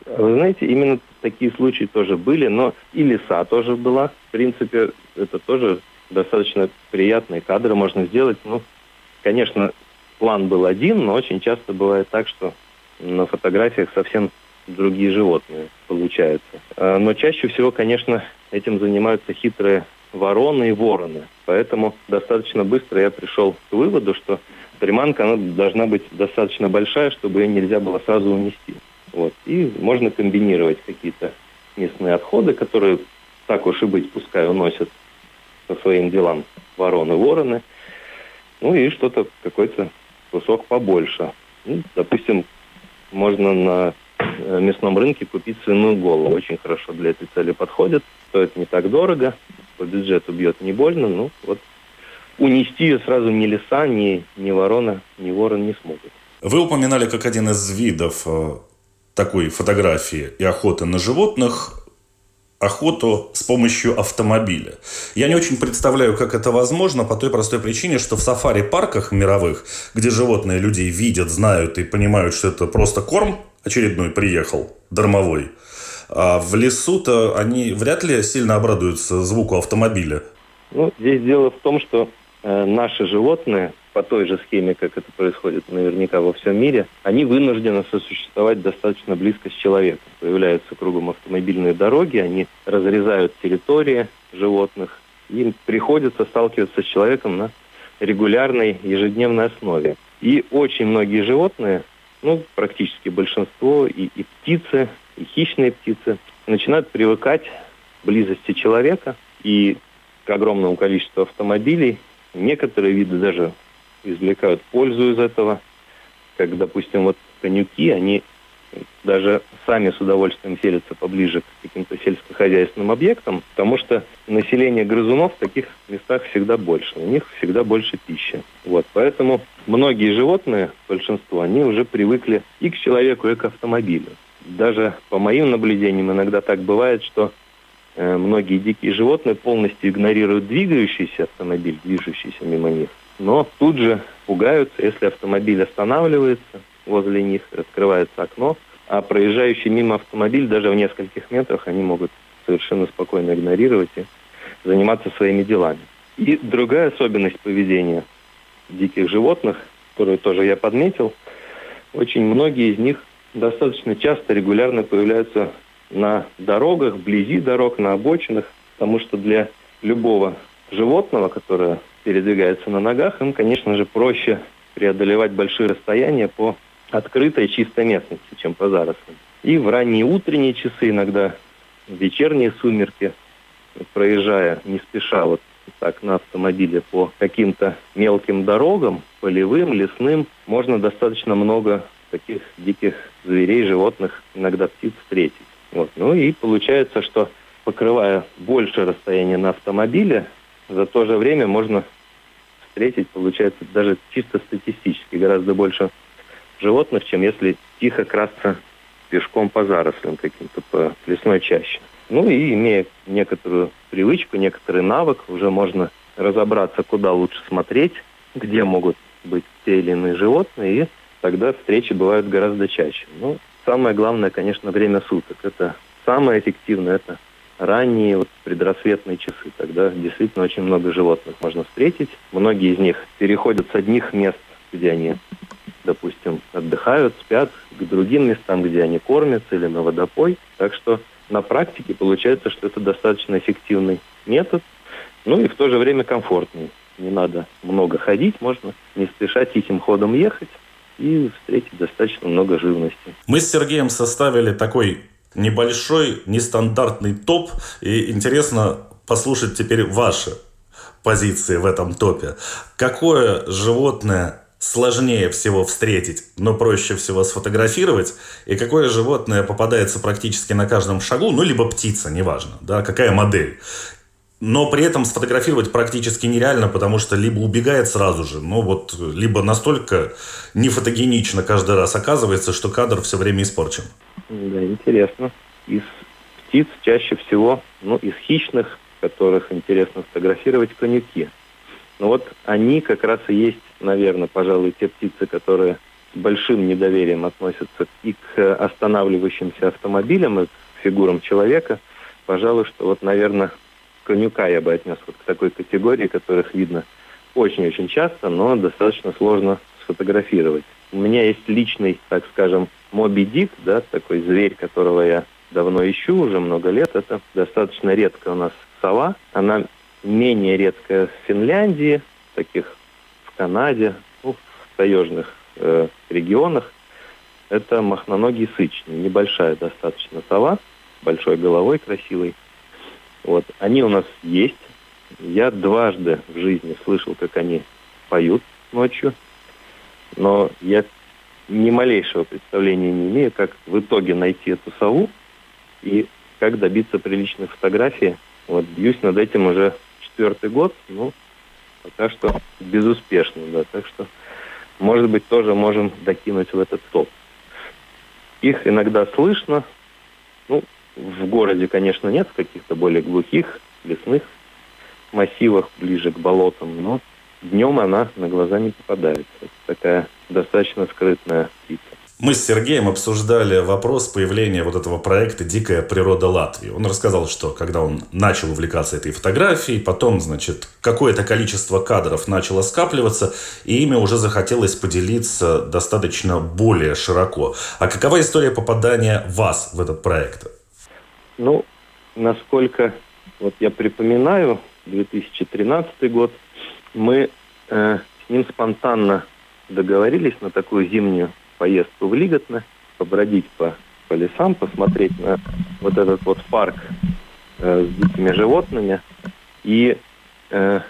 Вы 0.06 0.34
знаете, 0.34 0.66
именно 0.66 0.98
такие 1.20 1.52
случаи 1.52 1.84
тоже 1.84 2.16
были, 2.16 2.48
но 2.48 2.74
и 2.92 3.02
лиса 3.02 3.44
тоже 3.44 3.76
была. 3.76 4.08
В 4.08 4.32
принципе, 4.32 4.90
это 5.14 5.38
тоже 5.38 5.80
достаточно 6.10 6.68
приятные 6.90 7.40
кадры 7.40 7.74
можно 7.74 8.06
сделать. 8.06 8.38
Ну, 8.44 8.62
конечно, 9.22 9.72
план 10.18 10.48
был 10.48 10.64
один, 10.64 11.04
но 11.04 11.12
очень 11.12 11.38
часто 11.38 11.72
бывает 11.72 12.08
так, 12.08 12.28
что 12.28 12.54
на 12.98 13.26
фотографиях 13.26 13.90
совсем 13.94 14.30
другие 14.66 15.10
животные 15.10 15.68
получаются. 15.88 16.60
А, 16.76 16.98
но 16.98 17.12
чаще 17.12 17.48
всего, 17.48 17.70
конечно, 17.70 18.24
этим 18.50 18.80
занимаются 18.80 19.34
хитрые 19.34 19.84
вороны 20.12 20.70
и 20.70 20.72
вороны. 20.72 21.22
Поэтому 21.44 21.94
достаточно 22.08 22.64
быстро 22.64 23.00
я 23.00 23.10
пришел 23.10 23.52
к 23.52 23.72
выводу, 23.72 24.14
что 24.14 24.40
приманка 24.82 25.22
она 25.22 25.36
должна 25.36 25.86
быть 25.86 26.02
достаточно 26.10 26.68
большая, 26.68 27.12
чтобы 27.12 27.42
ее 27.42 27.46
нельзя 27.46 27.78
было 27.78 28.00
сразу 28.00 28.30
унести. 28.30 28.74
Вот. 29.12 29.32
И 29.46 29.72
можно 29.78 30.10
комбинировать 30.10 30.78
какие-то 30.84 31.32
местные 31.76 32.14
отходы, 32.14 32.52
которые 32.52 32.98
так 33.46 33.64
уж 33.68 33.80
и 33.84 33.86
быть, 33.86 34.10
пускай 34.10 34.48
уносят 34.48 34.88
по 35.68 35.76
своим 35.76 36.10
делам 36.10 36.42
вороны-вороны. 36.76 37.62
Ну 38.60 38.74
и 38.74 38.90
что-то, 38.90 39.28
какой-то 39.44 39.88
кусок 40.32 40.64
побольше. 40.64 41.30
Ну, 41.64 41.84
допустим, 41.94 42.44
можно 43.12 43.52
на 43.52 43.94
э, 44.18 44.58
мясном 44.60 44.98
рынке 44.98 45.26
купить 45.26 45.58
свиную 45.62 45.94
голову. 45.94 46.34
Очень 46.34 46.56
хорошо 46.56 46.92
для 46.92 47.10
этой 47.10 47.28
цели 47.32 47.52
подходит. 47.52 48.02
Стоит 48.30 48.56
не 48.56 48.64
так 48.64 48.90
дорого, 48.90 49.36
по 49.78 49.84
бюджету 49.84 50.32
бьет 50.32 50.60
не 50.60 50.72
больно. 50.72 51.06
Ну, 51.06 51.30
вот 51.44 51.60
унести 52.42 52.84
ее 52.84 52.98
сразу 53.00 53.30
ни 53.30 53.46
лиса, 53.46 53.86
ни, 53.86 54.24
ни 54.36 54.50
ворона, 54.50 55.00
ни 55.18 55.30
ворон 55.30 55.66
не 55.66 55.74
смогут. 55.82 56.12
Вы 56.40 56.60
упоминали 56.60 57.06
как 57.06 57.24
один 57.24 57.48
из 57.48 57.70
видов 57.70 58.22
э, 58.26 58.56
такой 59.14 59.48
фотографии 59.48 60.30
и 60.38 60.44
охоты 60.44 60.84
на 60.84 60.98
животных 60.98 61.78
охоту 62.58 63.30
с 63.32 63.42
помощью 63.42 63.98
автомобиля. 63.98 64.74
Я 65.16 65.28
не 65.28 65.34
очень 65.34 65.56
представляю, 65.56 66.16
как 66.16 66.34
это 66.34 66.52
возможно, 66.52 67.04
по 67.04 67.16
той 67.16 67.30
простой 67.30 67.58
причине, 67.58 67.98
что 67.98 68.16
в 68.16 68.20
сафари-парках 68.20 69.12
мировых, 69.12 69.64
где 69.94 70.10
животные 70.10 70.58
людей 70.58 70.88
видят, 70.88 71.28
знают 71.28 71.78
и 71.78 71.84
понимают, 71.84 72.34
что 72.34 72.48
это 72.48 72.66
просто 72.66 73.02
корм 73.02 73.40
очередной 73.64 74.10
приехал, 74.10 74.76
дармовой, 74.90 75.50
а 76.08 76.38
в 76.38 76.54
лесу-то 76.54 77.36
они 77.36 77.72
вряд 77.72 78.04
ли 78.04 78.22
сильно 78.22 78.54
обрадуются 78.54 79.22
звуку 79.22 79.56
автомобиля. 79.56 80.22
Ну, 80.70 80.92
здесь 80.98 81.22
дело 81.22 81.50
в 81.50 81.58
том, 81.62 81.80
что 81.80 82.08
наши 82.42 83.06
животные 83.06 83.72
по 83.92 84.02
той 84.02 84.26
же 84.26 84.38
схеме, 84.38 84.74
как 84.74 84.96
это 84.96 85.10
происходит 85.12 85.70
наверняка 85.70 86.20
во 86.20 86.32
всем 86.32 86.56
мире, 86.56 86.86
они 87.02 87.24
вынуждены 87.24 87.84
сосуществовать 87.90 88.62
достаточно 88.62 89.16
близко 89.16 89.50
с 89.50 89.52
человеком. 89.52 90.00
Появляются 90.20 90.74
кругом 90.74 91.10
автомобильные 91.10 91.74
дороги, 91.74 92.18
они 92.18 92.46
разрезают 92.64 93.32
территории 93.42 94.08
животных, 94.32 95.00
им 95.28 95.54
приходится 95.66 96.24
сталкиваться 96.24 96.82
с 96.82 96.86
человеком 96.86 97.36
на 97.36 97.50
регулярной 98.00 98.78
ежедневной 98.82 99.46
основе. 99.46 99.96
И 100.20 100.44
очень 100.50 100.86
многие 100.86 101.22
животные, 101.22 101.82
ну, 102.22 102.42
практически 102.54 103.08
большинство, 103.08 103.86
и, 103.86 104.08
и 104.14 104.24
птицы, 104.24 104.88
и 105.16 105.24
хищные 105.24 105.72
птицы, 105.72 106.18
начинают 106.46 106.90
привыкать 106.90 107.44
к 107.44 108.06
близости 108.06 108.52
человека 108.52 109.16
и 109.42 109.76
к 110.24 110.30
огромному 110.30 110.76
количеству 110.76 111.22
автомобилей. 111.22 111.98
Некоторые 112.34 112.94
виды 112.94 113.18
даже 113.18 113.52
извлекают 114.04 114.62
пользу 114.62 115.12
из 115.12 115.18
этого. 115.18 115.60
Как, 116.36 116.56
допустим, 116.56 117.04
вот 117.04 117.16
конюки, 117.40 117.90
они 117.90 118.22
даже 119.04 119.42
сами 119.66 119.90
с 119.90 120.00
удовольствием 120.00 120.58
селятся 120.62 120.94
поближе 120.94 121.40
к 121.42 121.44
каким-то 121.62 121.96
сельскохозяйственным 121.98 122.90
объектам, 122.90 123.42
потому 123.54 123.76
что 123.76 124.04
население 124.26 124.84
грызунов 124.84 125.34
в 125.34 125.38
таких 125.38 125.66
местах 125.88 126.22
всегда 126.30 126.56
больше, 126.56 126.92
у 126.96 127.06
них 127.06 127.26
всегда 127.36 127.64
больше 127.64 127.98
пищи. 128.06 128.42
Вот, 128.64 128.86
поэтому 128.92 129.42
многие 129.66 130.14
животные, 130.14 130.70
большинство, 130.88 131.42
они 131.42 131.62
уже 131.62 131.84
привыкли 131.84 132.42
и 132.60 132.70
к 132.70 132.78
человеку, 132.78 133.28
и 133.28 133.34
к 133.34 133.44
автомобилю. 133.44 134.12
Даже 134.40 134.94
по 135.08 135.18
моим 135.18 135.50
наблюдениям 135.50 136.10
иногда 136.10 136.40
так 136.40 136.60
бывает, 136.60 137.02
что 137.04 137.32
многие 137.96 138.58
дикие 138.58 138.94
животные 138.94 139.34
полностью 139.34 139.90
игнорируют 139.90 140.46
двигающийся 140.48 141.24
автомобиль, 141.24 141.78
движущийся 141.84 142.44
мимо 142.44 142.70
них, 142.70 142.88
но 143.18 143.46
тут 143.58 143.76
же 143.76 144.00
пугаются, 144.26 144.82
если 144.82 145.06
автомобиль 145.06 145.62
останавливается 145.62 146.60
возле 146.86 147.22
них, 147.22 147.42
открывается 147.56 148.22
окно, 148.22 148.56
а 148.88 149.02
проезжающий 149.02 149.70
мимо 149.70 149.96
автомобиль 149.96 150.46
даже 150.46 150.70
в 150.70 150.74
нескольких 150.74 151.30
метрах 151.30 151.68
они 151.68 151.82
могут 151.82 152.10
совершенно 152.46 152.86
спокойно 152.86 153.34
игнорировать 153.34 153.90
и 153.96 154.04
заниматься 154.64 155.10
своими 155.16 155.42
делами. 155.42 155.78
И 156.16 156.38
другая 156.42 156.88
особенность 156.88 157.40
поведения 157.40 158.04
диких 158.68 159.08
животных, 159.08 159.56
которую 159.92 160.18
тоже 160.18 160.44
я 160.44 160.56
подметил, 160.56 161.14
очень 161.94 162.22
многие 162.22 162.72
из 162.72 162.78
них 162.78 163.02
достаточно 163.34 163.96
часто, 163.96 164.34
регулярно 164.34 164.82
появляются 164.82 165.52
на 165.92 166.26
дорогах, 166.38 166.94
вблизи 166.94 167.40
дорог, 167.40 167.78
на 167.78 167.92
обочинах, 167.92 168.50
потому 168.74 168.98
что 168.98 169.16
для 169.16 169.48
любого 169.82 170.34
животного, 170.70 171.28
которое 171.28 171.78
передвигается 172.04 172.70
на 172.70 172.80
ногах, 172.80 173.20
им, 173.20 173.32
конечно 173.32 173.76
же, 173.76 173.84
проще 173.84 174.40
преодолевать 174.74 175.32
большие 175.32 175.68
расстояния 175.68 176.28
по 176.28 176.56
открытой 176.90 177.48
чистой 177.48 177.84
местности, 177.84 178.36
чем 178.38 178.54
по 178.54 178.68
зарослям. 178.68 179.16
И 179.42 179.58
в 179.58 179.68
ранние 179.68 180.04
утренние 180.04 180.54
часы, 180.54 180.90
иногда 180.90 181.34
в 181.88 181.94
вечерние 181.94 182.52
сумерки, 182.60 183.12
проезжая 183.92 184.60
не 184.64 184.78
спеша 184.78 185.24
вот 185.24 185.40
так 185.78 186.02
на 186.02 186.16
автомобиле 186.16 186.80
по 186.80 187.12
каким-то 187.18 187.76
мелким 187.94 188.44
дорогам, 188.44 189.02
полевым, 189.20 189.72
лесным, 189.72 190.26
можно 190.46 190.78
достаточно 190.78 191.34
много 191.34 191.84
таких 192.10 192.42
диких 192.58 192.94
зверей, 193.24 193.64
животных, 193.64 194.22
иногда 194.34 194.68
птиц 194.68 194.92
встретить. 195.02 195.32
Вот. 195.72 195.90
Ну 195.96 196.14
и 196.14 196.32
получается, 196.32 197.02
что 197.02 197.30
покрывая 197.64 198.24
больше 198.38 198.84
расстояния 198.84 199.36
на 199.36 199.50
автомобиле, 199.50 200.26
за 200.68 200.86
то 200.86 201.04
же 201.06 201.16
время 201.16 201.46
можно 201.46 201.84
встретить, 202.68 203.08
получается, 203.08 203.64
даже 203.72 203.96
чисто 204.10 204.38
статистически 204.38 205.16
гораздо 205.16 205.54
больше 205.54 205.90
животных, 206.60 207.04
чем 207.04 207.22
если 207.22 207.56
тихо 207.80 208.04
красться 208.04 208.56
пешком 209.10 209.48
по 209.48 209.64
зарослям 209.64 210.16
каким-то, 210.16 210.62
по 210.70 210.94
лесной 211.06 211.40
чаще. 211.40 211.80
Ну 212.08 212.28
и 212.28 212.54
имея 212.54 212.86
некоторую 213.06 213.70
привычку, 213.90 214.36
некоторый 214.36 214.82
навык, 214.82 215.24
уже 215.28 215.50
можно 215.50 215.90
разобраться, 216.16 216.82
куда 216.82 217.12
лучше 217.12 217.40
смотреть, 217.48 217.92
где 218.34 218.64
могут 218.64 218.96
быть 219.24 219.44
те 219.64 219.78
или 219.78 219.92
иные 219.92 220.14
животные, 220.14 220.82
и 220.82 220.86
тогда 221.20 221.52
встречи 221.52 221.92
бывают 221.92 222.28
гораздо 222.28 222.68
чаще. 222.68 223.06
Ну, 223.20 223.38
самое 223.64 223.94
главное, 223.94 224.30
конечно, 224.30 224.70
время 224.70 225.02
суток. 225.08 225.36
Это 225.42 225.74
самое 226.04 226.40
эффективное, 226.40 226.96
это 226.96 227.18
ранние 227.58 228.18
вот, 228.18 228.28
предрассветные 228.44 229.16
часы. 229.16 229.52
Тогда 229.56 229.90
действительно 229.90 230.44
очень 230.44 230.62
много 230.62 230.92
животных 230.92 231.36
можно 231.40 231.64
встретить. 231.64 232.10
Многие 232.32 232.74
из 232.74 232.78
них 232.78 232.96
переходят 233.18 233.66
с 233.70 233.74
одних 233.74 234.12
мест, 234.12 234.38
где 234.72 234.92
они, 234.92 235.16
допустим, 235.84 236.40
отдыхают, 236.52 237.14
спят, 237.20 237.50
к 237.78 237.82
другим 237.84 238.28
местам, 238.28 238.62
где 238.62 238.82
они 238.82 238.98
кормятся 238.98 239.54
или 239.54 239.66
на 239.66 239.82
водопой. 239.82 240.38
Так 240.56 240.74
что 240.74 241.00
на 241.28 241.42
практике 241.42 241.94
получается, 241.94 242.50
что 242.50 242.66
это 242.66 242.80
достаточно 242.80 243.38
эффективный 243.38 244.00
метод, 244.26 244.62
ну 245.24 245.40
и 245.40 245.46
в 245.46 245.54
то 245.54 245.68
же 245.68 245.78
время 245.78 246.04
комфортный. 246.04 246.70
Не 246.98 247.10
надо 247.10 247.46
много 247.62 247.96
ходить, 247.96 248.40
можно 248.40 248.74
не 248.96 249.06
спеша 249.06 249.44
тихим 249.44 249.80
ходом 249.80 250.14
ехать 250.14 250.48
и 251.02 251.30
встретить 251.40 251.76
достаточно 251.78 252.28
много 252.28 252.58
живности. 252.58 253.14
Мы 253.26 253.40
с 253.40 253.50
Сергеем 253.50 253.90
составили 253.90 254.52
такой 254.52 255.00
небольшой, 255.34 256.22
нестандартный 256.26 257.14
топ. 257.14 257.50
И 257.80 258.10
интересно 258.10 258.78
послушать 259.06 259.54
теперь 259.56 259.84
ваши 259.84 260.32
позиции 261.02 261.56
в 261.56 261.66
этом 261.66 261.94
топе. 261.94 262.36
Какое 262.76 263.44
животное 263.50 264.42
сложнее 264.60 265.28
всего 265.30 265.64
встретить, 265.64 266.22
но 266.38 266.54
проще 266.54 266.94
всего 266.94 267.24
сфотографировать, 267.24 268.14
и 268.46 268.54
какое 268.54 268.88
животное 268.88 269.42
попадается 269.42 269.98
практически 269.98 270.52
на 270.52 270.66
каждом 270.66 271.00
шагу, 271.00 271.32
ну, 271.32 271.42
либо 271.42 271.68
птица, 271.68 272.10
неважно, 272.10 272.52
да, 272.60 272.82
какая 272.82 273.10
модель. 273.10 273.58
Но 274.44 274.68
при 274.68 274.82
этом 274.82 275.04
сфотографировать 275.04 275.70
практически 275.70 276.26
нереально, 276.26 276.66
потому 276.66 276.98
что 276.98 277.14
либо 277.14 277.38
убегает 277.38 277.86
сразу 277.86 278.24
же, 278.24 278.40
ну 278.40 278.60
вот, 278.60 278.92
либо 278.98 279.40
настолько 279.40 280.14
нефотогенично 280.52 281.44
каждый 281.44 281.76
раз 281.76 281.94
оказывается, 281.94 282.52
что 282.52 282.68
кадр 282.68 283.02
все 283.02 283.18
время 283.18 283.44
испорчен. 283.44 283.84
Да, 284.28 284.64
интересно. 284.64 285.30
Из 285.68 285.82
птиц 286.48 286.66
чаще 286.80 287.14
всего, 287.14 287.62
ну, 287.82 287.98
из 287.98 288.14
хищных, 288.16 288.80
которых 289.00 289.52
интересно 289.52 290.02
фотографировать, 290.12 290.74
конюки. 290.74 291.28
Но 292.00 292.08
вот 292.08 292.26
они 292.44 292.80
как 292.80 293.04
раз 293.04 293.20
и 293.28 293.34
есть, 293.34 293.62
наверное, 293.78 294.26
пожалуй, 294.26 294.74
те 294.76 294.88
птицы, 294.88 295.26
которые 295.26 295.78
с 296.16 296.18
большим 296.18 296.66
недоверием 296.66 297.24
относятся 297.26 297.86
и 298.02 298.16
к 298.34 298.56
останавливающимся 298.56 299.68
автомобилям, 299.68 300.40
и 300.40 300.46
к 300.46 300.50
фигурам 300.82 301.20
человека. 301.20 301.78
Пожалуй, 302.26 302.64
что 302.64 302.86
вот, 302.86 303.02
наверное, 303.02 303.52
конюка 304.04 304.48
я 304.48 304.60
бы 304.60 304.72
отнес 304.72 304.98
вот 305.06 305.16
к 305.16 305.24
такой 305.24 305.50
категории, 305.50 306.06
которых 306.06 306.54
видно 306.54 306.84
очень-очень 307.34 307.88
часто, 307.88 308.28
но 308.28 308.56
достаточно 308.56 309.12
сложно 309.12 309.58
сфотографировать. 309.82 310.64
У 310.92 310.98
меня 310.98 311.24
есть 311.24 311.48
личный, 311.48 311.98
так 312.08 312.24
скажем, 312.32 312.68
Моби 312.92 313.24
Дик, 313.24 313.50
да, 313.58 313.80
такой 313.80 314.20
зверь, 314.20 314.54
которого 314.54 315.00
я 315.00 315.24
давно 315.50 315.88
ищу, 315.88 316.16
уже 316.16 316.40
много 316.40 316.70
лет. 316.70 316.90
Это 316.94 317.20
достаточно 317.34 317.94
редко 317.94 318.30
у 318.30 318.34
нас 318.34 318.52
сова. 318.80 319.16
Она 319.32 319.64
менее 320.02 320.56
редкая 320.56 321.06
в 321.06 321.10
Финляндии, 321.26 322.02
таких 322.34 322.76
в 323.24 323.36
Канаде, 323.36 323.94
ну, 324.22 324.32
в 324.34 324.76
таежных 324.76 325.32
э, 325.56 325.88
регионах. 326.10 326.72
Это 327.48 327.82
махноногий 327.82 328.48
сыч, 328.56 328.84
небольшая 328.86 329.56
достаточно 329.56 330.22
сова, 330.28 330.58
большой 331.02 331.36
головой 331.36 331.78
красивой. 331.78 332.34
Вот. 333.24 333.44
Они 333.58 333.82
у 333.82 333.88
нас 333.88 334.04
есть. 334.22 334.54
Я 335.20 335.50
дважды 335.50 336.20
в 336.28 336.38
жизни 336.38 336.76
слышал, 336.84 337.14
как 337.14 337.36
они 337.36 337.62
поют 338.08 338.42
ночью, 338.72 339.14
но 340.16 340.50
я 340.60 340.84
ни 341.48 341.70
малейшего 341.70 342.24
представления 342.24 342.90
не 342.90 343.08
имею, 343.10 343.30
как 343.30 343.56
в 343.66 343.78
итоге 343.78 344.14
найти 344.14 344.52
эту 344.52 344.72
сову 344.78 345.10
и 345.82 346.06
как 346.38 346.58
добиться 346.58 346.98
приличной 346.98 347.46
фотографии. 347.46 348.16
Вот 348.48 348.64
бьюсь 348.64 349.00
над 349.02 349.18
этим 349.18 349.46
уже 349.46 349.74
четвертый 350.00 350.50
год, 350.50 350.74
ну, 350.88 351.12
пока 351.82 352.08
что 352.10 352.40
безуспешно, 352.60 353.42
да, 353.52 353.64
так 353.70 353.86
что, 353.86 354.06
может 354.78 355.08
быть, 355.10 355.26
тоже 355.26 355.54
можем 355.54 355.92
докинуть 356.04 356.52
в 356.52 356.58
этот 356.58 356.80
топ. 356.90 357.08
Их 358.40 358.66
иногда 358.66 359.06
слышно, 359.06 359.62
ну, 360.48 360.64
в 360.96 361.26
городе, 361.26 361.68
конечно, 361.68 362.08
нет, 362.08 362.28
в 362.28 362.36
каких-то 362.36 362.74
более 362.74 363.02
глухих, 363.02 363.60
лесных 363.84 364.22
массивах, 365.12 365.68
ближе 365.78 366.12
к 366.12 366.18
болотам, 366.18 366.82
но 366.82 367.00
днем 367.42 367.80
она 367.80 368.08
на 368.16 368.28
глаза 368.28 368.58
не 368.58 368.70
попадается. 368.70 369.26
Это 369.40 369.50
такая 369.66 370.08
достаточно 370.28 370.86
скрытная 370.86 371.50
птица. 371.64 371.82
Мы 372.18 372.34
с 372.34 372.46
Сергеем 372.46 372.86
обсуждали 372.86 373.58
вопрос 373.58 374.06
появления 374.06 374.62
вот 374.62 374.76
этого 374.76 374.98
проекта 374.98 375.42
«Дикая 375.42 375.82
природа 375.82 376.28
Латвии». 376.28 376.70
Он 376.70 376.86
рассказал, 376.86 377.26
что 377.26 377.50
когда 377.50 377.80
он 377.80 378.04
начал 378.12 378.52
увлекаться 378.52 378.96
этой 378.96 379.10
фотографией, 379.10 379.80
потом, 379.80 380.20
значит, 380.20 380.68
какое-то 380.80 381.24
количество 381.24 381.80
кадров 381.80 382.28
начало 382.28 382.62
скапливаться, 382.62 383.34
и 383.64 383.82
ими 383.82 383.96
уже 383.96 384.18
захотелось 384.18 384.76
поделиться 384.76 385.62
достаточно 385.62 386.38
более 386.38 386.94
широко. 386.94 387.56
А 387.80 387.88
какова 387.88 388.20
история 388.20 388.52
попадания 388.52 389.26
вас 389.28 389.70
в 389.72 389.80
этот 389.80 390.02
проект? 390.02 390.46
Ну, 391.38 391.64
насколько 392.14 392.94
вот 393.40 393.54
я 393.60 393.70
припоминаю, 393.70 394.58
2013 394.86 396.10
год, 396.10 396.32
мы 396.94 397.30
э, 397.68 397.98
с 397.98 398.30
ним 398.30 398.44
спонтанно 398.48 399.24
договорились 399.68 400.34
на 400.40 400.50
такую 400.50 400.88
зимнюю 400.88 401.32
поездку 401.58 402.08
в 402.08 402.14
Лиготно, 402.14 402.64
побродить 402.98 403.48
по, 403.50 403.74
по 404.08 404.14
лесам, 404.14 404.54
посмотреть 404.54 405.18
на 405.20 405.38
вот 405.80 405.96
этот 405.96 406.22
вот 406.24 406.38
парк 406.50 406.76
э, 407.58 407.84
с 407.84 407.94
дикими 407.94 408.32
животными. 408.32 409.00
И 409.64 409.96
э, 410.50 410.80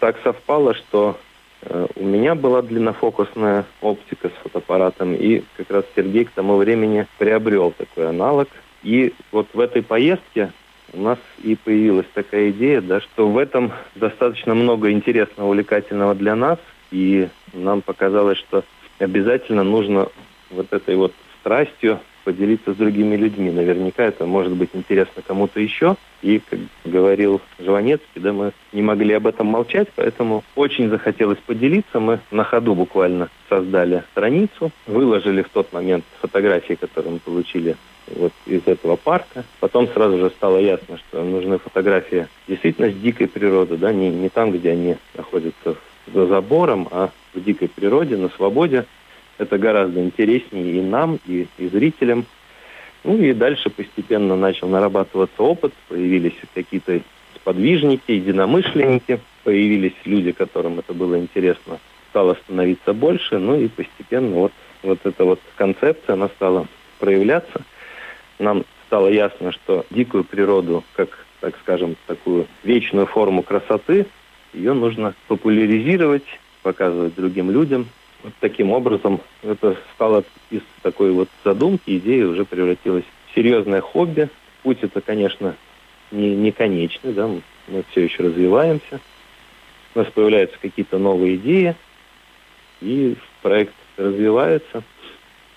так 0.00 0.16
совпало, 0.22 0.74
что 0.74 1.18
э, 1.62 1.86
у 1.94 2.04
меня 2.04 2.34
была 2.34 2.62
длиннофокусная 2.62 3.64
оптика 3.80 4.28
с 4.28 4.42
фотоаппаратом, 4.42 5.14
и 5.14 5.44
как 5.56 5.70
раз 5.70 5.84
Сергей 5.94 6.24
к 6.24 6.32
тому 6.32 6.56
времени 6.56 7.06
приобрел 7.18 7.70
такой 7.70 8.08
аналог. 8.08 8.48
И 8.82 9.14
вот 9.30 9.48
в 9.52 9.60
этой 9.60 9.82
поездке 9.82 10.52
у 10.92 11.00
нас 11.00 11.18
и 11.42 11.56
появилась 11.56 12.06
такая 12.12 12.50
идея, 12.50 12.80
да, 12.80 13.00
что 13.00 13.28
в 13.28 13.38
этом 13.38 13.72
достаточно 13.94 14.54
много 14.54 14.90
интересного, 14.90 15.48
увлекательного 15.48 16.14
для 16.14 16.34
нас, 16.34 16.58
и 16.90 17.28
нам 17.52 17.80
показалось, 17.80 18.38
что 18.38 18.64
обязательно 18.98 19.62
нужно 19.62 20.08
вот 20.50 20.72
этой 20.72 20.96
вот 20.96 21.12
страстью 21.40 22.00
поделиться 22.24 22.72
с 22.72 22.76
другими 22.76 23.16
людьми. 23.16 23.50
Наверняка 23.50 24.04
это 24.04 24.26
может 24.26 24.52
быть 24.52 24.70
интересно 24.74 25.22
кому-то 25.26 25.60
еще. 25.60 25.96
И, 26.22 26.40
как 26.48 26.60
говорил 26.84 27.40
Жванецкий, 27.58 28.20
да, 28.20 28.32
мы 28.32 28.52
не 28.72 28.82
могли 28.82 29.14
об 29.14 29.26
этом 29.26 29.48
молчать, 29.48 29.88
поэтому 29.96 30.44
очень 30.54 30.88
захотелось 30.88 31.38
поделиться. 31.38 31.98
Мы 31.98 32.20
на 32.30 32.44
ходу 32.44 32.74
буквально 32.74 33.28
создали 33.48 34.04
страницу, 34.12 34.70
выложили 34.86 35.42
в 35.42 35.48
тот 35.48 35.72
момент 35.72 36.04
фотографии, 36.20 36.74
которые 36.74 37.14
мы 37.14 37.18
получили 37.18 37.76
вот 38.08 38.32
из 38.46 38.66
этого 38.66 38.96
парка. 38.96 39.44
Потом 39.60 39.88
сразу 39.88 40.18
же 40.18 40.30
стало 40.30 40.58
ясно, 40.58 40.98
что 40.98 41.22
нужны 41.22 41.58
фотографии 41.58 42.28
действительно 42.48 42.90
с 42.90 42.94
дикой 42.94 43.28
природы, 43.28 43.76
да, 43.76 43.92
не, 43.92 44.10
не 44.10 44.28
там, 44.28 44.52
где 44.52 44.70
они 44.70 44.96
находятся 45.14 45.76
за 46.12 46.26
забором, 46.26 46.88
а 46.90 47.10
в 47.34 47.42
дикой 47.42 47.68
природе, 47.68 48.16
на 48.16 48.28
свободе. 48.30 48.86
Это 49.38 49.58
гораздо 49.58 50.00
интереснее 50.00 50.78
и 50.78 50.80
нам, 50.82 51.18
и, 51.26 51.46
и 51.58 51.68
зрителям. 51.68 52.26
Ну 53.04 53.16
и 53.16 53.32
дальше 53.32 53.70
постепенно 53.70 54.36
начал 54.36 54.68
нарабатываться 54.68 55.42
опыт, 55.42 55.72
появились 55.88 56.36
какие-то 56.54 57.00
сподвижники, 57.34 58.12
единомышленники, 58.12 59.20
появились 59.42 59.94
люди, 60.04 60.32
которым 60.32 60.78
это 60.78 60.94
было 60.94 61.18
интересно, 61.18 61.80
стало 62.10 62.34
становиться 62.44 62.92
больше, 62.92 63.38
ну 63.38 63.58
и 63.58 63.68
постепенно 63.68 64.36
вот, 64.36 64.52
вот 64.82 65.00
эта 65.04 65.24
вот 65.24 65.40
концепция, 65.56 66.12
она 66.12 66.28
стала 66.28 66.68
проявляться. 67.00 67.62
Нам 68.42 68.64
стало 68.88 69.06
ясно, 69.06 69.52
что 69.52 69.86
дикую 69.90 70.24
природу, 70.24 70.82
как, 70.94 71.24
так 71.38 71.56
скажем, 71.60 71.94
такую 72.08 72.48
вечную 72.64 73.06
форму 73.06 73.44
красоты, 73.44 74.06
ее 74.52 74.72
нужно 74.72 75.14
популяризировать, 75.28 76.24
показывать 76.64 77.14
другим 77.14 77.52
людям. 77.52 77.86
Вот 78.24 78.32
таким 78.40 78.72
образом 78.72 79.20
это 79.44 79.76
стало 79.94 80.24
из 80.50 80.62
такой 80.82 81.12
вот 81.12 81.28
задумки, 81.44 81.96
идеи 81.98 82.22
уже 82.22 82.44
превратилось 82.44 83.04
в 83.30 83.34
серьезное 83.36 83.80
хобби. 83.80 84.28
Путь 84.64 84.78
это, 84.82 85.00
конечно, 85.00 85.54
не, 86.10 86.34
не 86.34 86.50
конечный, 86.50 87.12
да, 87.12 87.28
мы 87.68 87.84
все 87.92 88.02
еще 88.02 88.24
развиваемся. 88.24 88.98
У 89.94 90.00
нас 90.00 90.08
появляются 90.08 90.58
какие-то 90.60 90.98
новые 90.98 91.36
идеи, 91.36 91.76
и 92.80 93.14
проект 93.40 93.74
развивается. 93.96 94.82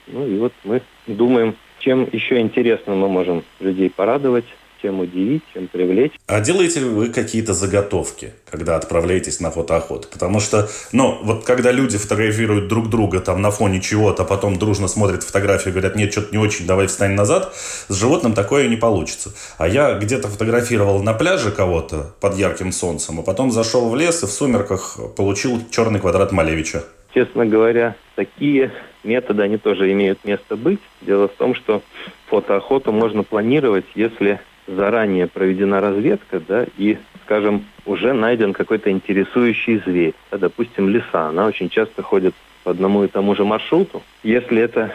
Ну 0.06 0.28
и 0.28 0.38
вот 0.38 0.54
мы 0.64 0.84
думаем, 1.08 1.56
чем 1.86 2.10
еще 2.12 2.42
интересно 2.42 2.96
мы 2.96 3.08
можем 3.08 3.44
людей 3.60 3.90
порадовать, 3.90 4.46
чем 4.82 5.00
удивить, 5.00 5.44
чем 5.54 5.68
привлечь. 5.68 6.12
А 6.28 6.42
делаете 6.42 6.80
ли 6.82 6.86
вы 6.86 7.10
какие-то 7.10 7.54
заготовки, 7.54 8.34
когда 8.50 8.76
отправляетесь 8.76 9.40
на 9.40 9.52
фотоохоту? 9.52 10.08
Потому 10.12 10.40
что, 10.40 10.68
ну, 10.92 11.18
вот 11.24 11.46
когда 11.46 11.72
люди 11.72 11.98
фотографируют 11.98 12.68
друг 12.68 12.90
друга 12.90 13.20
там 13.20 13.42
на 13.42 13.52
фоне 13.52 13.82
чего-то, 13.82 14.24
а 14.24 14.26
потом 14.26 14.58
дружно 14.58 14.88
смотрят 14.88 15.24
фотографию 15.24 15.70
и 15.70 15.72
говорят, 15.72 15.96
нет, 15.96 16.12
что-то 16.12 16.32
не 16.32 16.38
очень, 16.38 16.68
давай 16.68 16.88
встань 16.88 17.14
назад, 17.14 17.54
с 17.56 17.96
животным 17.96 18.34
такое 18.34 18.68
не 18.68 18.76
получится. 18.76 19.32
А 19.58 19.68
я 19.68 19.94
где-то 19.94 20.28
фотографировал 20.28 21.02
на 21.02 21.14
пляже 21.14 21.52
кого-то 21.52 22.14
под 22.20 22.36
ярким 22.36 22.72
солнцем, 22.72 23.20
а 23.20 23.24
потом 23.24 23.52
зашел 23.52 23.90
в 23.90 23.96
лес 23.96 24.24
и 24.24 24.26
в 24.26 24.32
сумерках 24.32 25.00
получил 25.16 25.62
черный 25.72 26.00
квадрат 26.00 26.32
Малевича. 26.32 26.84
Честно 27.14 27.46
говоря, 27.46 27.96
такие 28.16 28.72
методы, 29.06 29.44
они 29.44 29.58
тоже 29.58 29.92
имеют 29.92 30.26
место 30.26 30.56
быть. 30.56 30.80
Дело 31.02 31.28
в 31.28 31.34
том, 31.34 31.56
что 31.56 31.82
фотоохоту 32.28 32.92
можно 32.92 33.24
планировать, 33.24 33.86
если 33.96 34.40
заранее 34.68 35.28
проведена 35.28 35.80
разведка, 35.80 36.40
да, 36.40 36.66
и, 36.78 36.98
скажем, 37.24 37.66
уже 37.86 38.14
найден 38.14 38.54
какой-то 38.54 38.90
интересующий 38.90 39.82
зверь. 39.86 40.14
Да, 40.32 40.38
допустим, 40.38 40.90
лиса. 40.90 41.28
Она 41.28 41.46
очень 41.46 41.70
часто 41.70 42.02
ходит 42.02 42.34
по 42.64 42.72
одному 42.72 43.04
и 43.04 43.08
тому 43.08 43.36
же 43.36 43.46
маршруту. 43.46 44.02
Если 44.24 44.62
это 44.62 44.92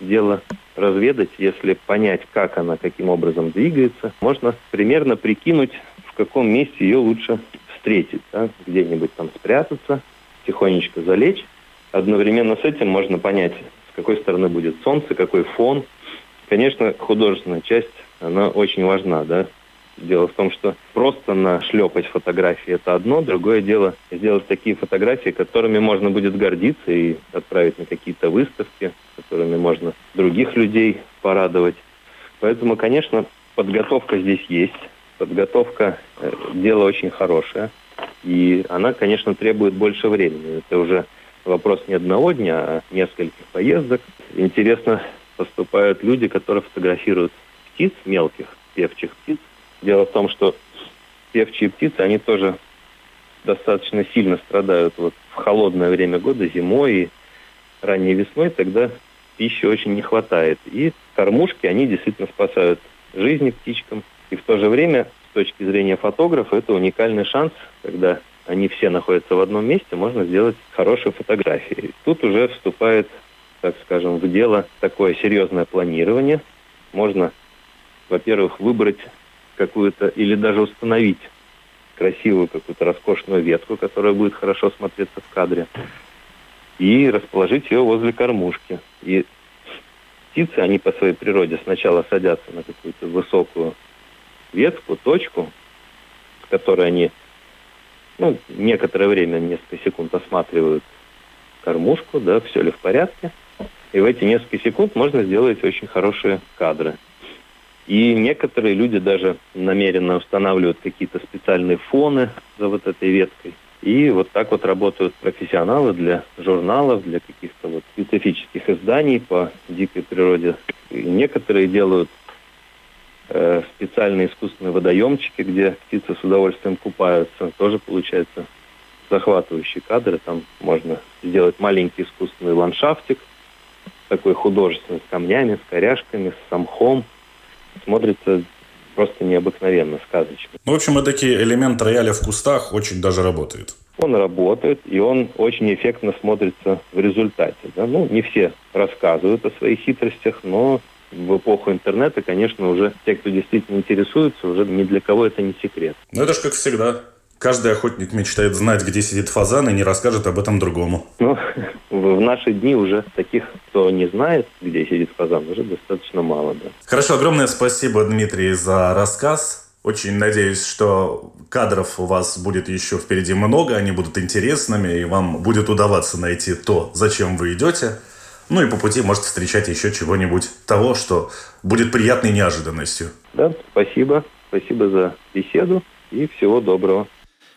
дело 0.00 0.42
разведать, 0.76 1.30
если 1.38 1.78
понять, 1.86 2.22
как 2.32 2.58
она, 2.58 2.76
каким 2.76 3.08
образом 3.08 3.50
двигается, 3.50 4.12
можно 4.20 4.54
примерно 4.70 5.16
прикинуть, 5.16 5.72
в 6.06 6.14
каком 6.14 6.48
месте 6.48 6.84
ее 6.84 6.96
лучше 6.96 7.38
встретить. 7.76 8.22
Да? 8.32 8.48
Где-нибудь 8.66 9.14
там 9.14 9.30
спрятаться, 9.36 10.00
тихонечко 10.46 11.00
залечь 11.02 11.44
одновременно 11.94 12.56
с 12.56 12.64
этим 12.64 12.88
можно 12.88 13.18
понять, 13.18 13.52
с 13.92 13.96
какой 13.96 14.16
стороны 14.16 14.48
будет 14.48 14.74
солнце, 14.82 15.14
какой 15.14 15.44
фон. 15.44 15.84
Конечно, 16.48 16.92
художественная 16.98 17.60
часть, 17.60 17.94
она 18.20 18.48
очень 18.48 18.84
важна, 18.84 19.24
да. 19.24 19.46
Дело 19.96 20.26
в 20.26 20.32
том, 20.32 20.50
что 20.50 20.74
просто 20.92 21.34
нашлепать 21.34 22.06
фотографии– 22.06 22.74
это 22.74 22.96
одно, 22.96 23.22
другое 23.22 23.60
дело 23.60 23.94
сделать 24.10 24.44
такие 24.48 24.74
фотографии, 24.74 25.30
которыми 25.30 25.78
можно 25.78 26.10
будет 26.10 26.36
гордиться 26.36 26.90
и 26.90 27.16
отправить 27.32 27.78
на 27.78 27.86
какие-то 27.86 28.28
выставки, 28.28 28.90
которыми 29.14 29.56
можно 29.56 29.92
других 30.14 30.56
людей 30.56 30.98
порадовать. 31.22 31.76
Поэтому, 32.40 32.74
конечно, 32.74 33.24
подготовка 33.54 34.18
здесь 34.18 34.44
есть. 34.48 34.72
Подготовка 35.18 35.98
э,– 36.20 36.32
дело 36.54 36.84
очень 36.84 37.10
хорошее. 37.10 37.70
И 38.24 38.66
она, 38.68 38.94
конечно, 38.94 39.36
требует 39.36 39.74
больше 39.74 40.08
времени. 40.08 40.58
Это 40.58 40.78
уже 40.78 41.04
вопрос 41.44 41.82
не 41.88 41.94
одного 41.94 42.32
дня, 42.32 42.56
а 42.58 42.82
нескольких 42.90 43.44
поездок. 43.52 44.00
Интересно 44.34 45.02
поступают 45.36 46.02
люди, 46.02 46.28
которые 46.28 46.62
фотографируют 46.62 47.32
птиц 47.74 47.92
мелких, 48.04 48.46
певчих 48.74 49.10
птиц. 49.16 49.38
Дело 49.82 50.06
в 50.06 50.10
том, 50.10 50.28
что 50.28 50.54
певчие 51.32 51.70
птицы, 51.70 52.00
они 52.00 52.18
тоже 52.18 52.56
достаточно 53.44 54.04
сильно 54.14 54.38
страдают 54.38 54.94
вот 54.96 55.14
в 55.30 55.34
холодное 55.34 55.90
время 55.90 56.18
года, 56.18 56.46
зимой 56.46 56.92
и 56.94 57.08
ранней 57.82 58.14
весной, 58.14 58.50
тогда 58.50 58.90
пищи 59.36 59.66
очень 59.66 59.94
не 59.94 60.02
хватает. 60.02 60.58
И 60.66 60.92
кормушки, 61.14 61.66
они 61.66 61.86
действительно 61.86 62.28
спасают 62.28 62.80
жизни 63.14 63.50
птичкам. 63.50 64.02
И 64.30 64.36
в 64.36 64.42
то 64.42 64.58
же 64.58 64.68
время, 64.68 65.08
с 65.30 65.34
точки 65.34 65.64
зрения 65.64 65.96
фотографа, 65.96 66.56
это 66.56 66.72
уникальный 66.72 67.24
шанс, 67.24 67.52
когда 67.82 68.20
они 68.46 68.68
все 68.68 68.90
находятся 68.90 69.34
в 69.34 69.40
одном 69.40 69.64
месте, 69.64 69.96
можно 69.96 70.24
сделать 70.24 70.56
хорошие 70.72 71.12
фотографии. 71.12 71.92
Тут 72.04 72.22
уже 72.24 72.48
вступает, 72.48 73.08
так 73.60 73.74
скажем, 73.84 74.18
в 74.18 74.30
дело 74.30 74.66
такое 74.80 75.14
серьезное 75.14 75.64
планирование. 75.64 76.40
Можно, 76.92 77.32
во-первых, 78.08 78.60
выбрать 78.60 78.98
какую-то 79.56 80.08
или 80.08 80.34
даже 80.34 80.60
установить 80.62 81.18
красивую 81.96 82.48
какую-то 82.48 82.84
роскошную 82.84 83.42
ветку, 83.42 83.76
которая 83.76 84.12
будет 84.12 84.34
хорошо 84.34 84.70
смотреться 84.70 85.20
в 85.20 85.34
кадре, 85.34 85.66
и 86.78 87.08
расположить 87.08 87.70
ее 87.70 87.80
возле 87.80 88.12
кормушки. 88.12 88.80
И 89.02 89.24
птицы, 90.30 90.58
они 90.58 90.78
по 90.78 90.92
своей 90.92 91.14
природе 91.14 91.60
сначала 91.62 92.04
садятся 92.10 92.50
на 92.52 92.62
какую-то 92.62 93.06
высокую 93.06 93.74
ветку, 94.52 94.96
точку, 94.96 95.50
с 96.44 96.50
которой 96.50 96.88
они 96.88 97.10
ну, 98.18 98.36
некоторое 98.48 99.08
время, 99.08 99.38
несколько 99.38 99.78
секунд 99.84 100.14
осматривают 100.14 100.84
кормушку, 101.62 102.20
да, 102.20 102.40
все 102.40 102.62
ли 102.62 102.70
в 102.70 102.78
порядке. 102.78 103.32
И 103.92 104.00
в 104.00 104.04
эти 104.04 104.24
несколько 104.24 104.58
секунд 104.58 104.94
можно 104.94 105.22
сделать 105.22 105.62
очень 105.62 105.86
хорошие 105.86 106.40
кадры. 106.56 106.96
И 107.86 108.14
некоторые 108.14 108.74
люди 108.74 108.98
даже 108.98 109.36
намеренно 109.54 110.16
устанавливают 110.16 110.78
какие-то 110.82 111.18
специальные 111.18 111.76
фоны 111.76 112.30
за 112.58 112.68
вот 112.68 112.86
этой 112.86 113.10
веткой. 113.10 113.54
И 113.82 114.08
вот 114.08 114.30
так 114.30 114.50
вот 114.50 114.64
работают 114.64 115.14
профессионалы 115.16 115.92
для 115.92 116.24
журналов, 116.38 117.02
для 117.04 117.20
каких-то 117.20 117.68
вот 117.68 117.84
специфических 117.92 118.70
изданий 118.70 119.20
по 119.20 119.50
дикой 119.68 120.02
природе. 120.02 120.56
И 120.90 121.02
некоторые 121.02 121.66
делают 121.66 122.08
Э, 123.30 123.62
специальные 123.76 124.28
искусственные 124.28 124.72
водоемчики, 124.72 125.40
где 125.40 125.70
птицы 125.86 126.14
с 126.14 126.22
удовольствием 126.22 126.76
купаются. 126.76 127.52
Тоже 127.56 127.78
получается 127.78 128.44
захватывающие 129.08 129.82
кадры. 129.86 130.18
Там 130.22 130.42
можно 130.60 131.00
сделать 131.22 131.58
маленький 131.58 132.02
искусственный 132.02 132.52
ландшафтик, 132.52 133.18
такой 134.08 134.34
художественный, 134.34 135.00
с 135.00 135.10
камнями, 135.10 135.54
с 135.54 135.70
коряшками, 135.70 136.30
с 136.30 136.50
самхом. 136.50 137.04
Смотрится 137.84 138.42
просто 138.94 139.24
необыкновенно, 139.24 139.98
сказочно. 140.06 140.50
Ну, 140.66 140.72
в 140.72 140.76
общем, 140.76 141.02
такие 141.02 141.42
элемент 141.42 141.80
рояля 141.80 142.12
в 142.12 142.20
кустах 142.20 142.74
очень 142.74 143.00
даже 143.00 143.22
работает. 143.22 143.74
Он 143.96 144.14
работает, 144.14 144.80
и 144.84 144.98
он 144.98 145.30
очень 145.38 145.72
эффектно 145.72 146.14
смотрится 146.20 146.80
в 146.92 147.00
результате. 147.00 147.56
Да? 147.74 147.86
Ну, 147.86 148.06
не 148.10 148.20
все 148.20 148.52
рассказывают 148.74 149.46
о 149.46 149.50
своих 149.52 149.80
хитростях, 149.80 150.40
но 150.42 150.82
в 151.12 151.36
эпоху 151.36 151.72
интернета, 151.72 152.22
конечно, 152.22 152.68
уже 152.68 152.92
те, 153.04 153.16
кто 153.16 153.30
действительно 153.30 153.78
интересуется, 153.78 154.46
уже 154.46 154.64
ни 154.64 154.84
для 154.84 155.00
кого 155.00 155.26
это 155.26 155.42
не 155.42 155.54
секрет. 155.62 155.96
Ну, 156.12 156.22
это 156.22 156.34
же 156.34 156.40
как 156.40 156.52
всегда. 156.52 157.00
Каждый 157.38 157.72
охотник 157.72 158.12
мечтает 158.12 158.54
знать, 158.54 158.82
где 158.84 159.02
сидит 159.02 159.28
фазан, 159.28 159.68
и 159.68 159.72
не 159.72 159.82
расскажет 159.82 160.26
об 160.26 160.38
этом 160.38 160.58
другому. 160.58 161.06
Ну, 161.18 161.36
в 161.90 162.20
наши 162.20 162.52
дни 162.52 162.74
уже 162.74 163.04
таких, 163.14 163.44
кто 163.68 163.90
не 163.90 164.06
знает, 164.08 164.46
где 164.60 164.86
сидит 164.86 165.10
фазан, 165.16 165.48
уже 165.48 165.62
достаточно 165.62 166.22
мало, 166.22 166.54
да. 166.54 166.70
Хорошо, 166.86 167.14
огромное 167.14 167.46
спасибо, 167.46 168.04
Дмитрий, 168.04 168.52
за 168.54 168.94
рассказ. 168.94 169.70
Очень 169.82 170.16
надеюсь, 170.16 170.64
что 170.64 171.34
кадров 171.50 172.00
у 172.00 172.06
вас 172.06 172.38
будет 172.38 172.70
еще 172.70 172.96
впереди 172.96 173.34
много, 173.34 173.76
они 173.76 173.92
будут 173.92 174.16
интересными, 174.16 175.00
и 175.00 175.04
вам 175.04 175.42
будет 175.42 175.68
удаваться 175.68 176.18
найти 176.18 176.54
то, 176.54 176.90
зачем 176.94 177.36
вы 177.36 177.52
идете. 177.52 177.98
Ну 178.48 178.62
и 178.62 178.70
по 178.70 178.76
пути 178.76 179.02
может 179.02 179.24
встречать 179.24 179.68
еще 179.68 179.92
чего-нибудь 179.92 180.48
того, 180.66 180.94
что 180.94 181.30
будет 181.62 181.92
приятной 181.92 182.32
неожиданностью. 182.32 183.08
Да, 183.32 183.52
спасибо. 183.70 184.24
Спасибо 184.48 184.88
за 184.88 185.16
беседу 185.34 185.82
и 186.10 186.26
всего 186.28 186.60
доброго. 186.60 187.08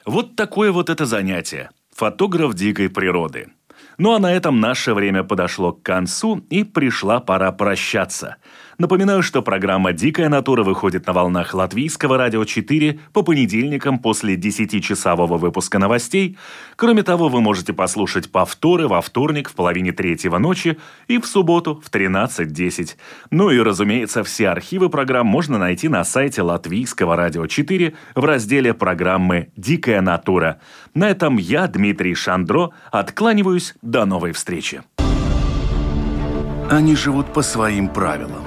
Вот 0.06 0.36
такое 0.36 0.72
вот 0.72 0.90
это 0.90 1.06
занятие. 1.06 1.70
Фотограф 1.96 2.54
дикой 2.54 2.90
природы. 2.90 3.50
Ну 3.98 4.14
а 4.14 4.20
на 4.20 4.34
этом 4.34 4.60
наше 4.60 4.94
время 4.94 5.24
подошло 5.24 5.74
к 5.74 5.82
концу 5.82 6.46
и 6.50 6.64
пришла 6.64 7.20
пора 7.20 7.52
прощаться– 7.52 8.38
Напоминаю, 8.78 9.24
что 9.24 9.42
программа 9.42 9.92
«Дикая 9.92 10.30
натура» 10.30 10.62
выходит 10.62 11.08
на 11.08 11.14
волнах 11.14 11.56
Латвийского 11.56 12.16
радио 12.16 12.46
4 12.46 13.00
по 13.12 13.24
понедельникам 13.24 13.98
после 13.98 14.36
10-часового 14.36 15.38
выпуска 15.38 15.80
новостей. 15.80 16.38
Кроме 16.76 17.02
того, 17.02 17.28
вы 17.28 17.42
можете 17.42 17.74
послушать 17.74 18.32
повторы 18.32 18.88
во 18.88 19.02
вторник 19.02 19.50
в 19.50 19.56
половине 19.56 19.94
третьего 19.94 20.38
ночи 20.38 20.78
и 21.08 21.18
в 21.18 21.26
субботу 21.26 21.82
в 21.84 21.90
13.10. 21.90 22.98
Ну 23.32 23.50
и, 23.50 23.60
разумеется, 23.60 24.24
все 24.24 24.50
архивы 24.50 24.92
программ 24.92 25.26
можно 25.26 25.58
найти 25.58 25.90
на 25.90 26.04
сайте 26.04 26.44
Латвийского 26.44 27.16
радио 27.16 27.48
4 27.48 27.96
в 28.14 28.26
разделе 28.26 28.76
программы 28.76 29.50
«Дикая 29.58 30.02
натура». 30.02 30.60
На 30.94 31.10
этом 31.10 31.38
я, 31.38 31.66
Дмитрий 31.66 32.14
Шандро, 32.14 32.70
откланиваюсь. 32.92 33.74
До 33.82 34.06
новой 34.06 34.34
встречи. 34.34 34.84
Они 36.70 36.96
живут 36.96 37.34
по 37.34 37.42
своим 37.42 37.88
правилам 37.88 38.47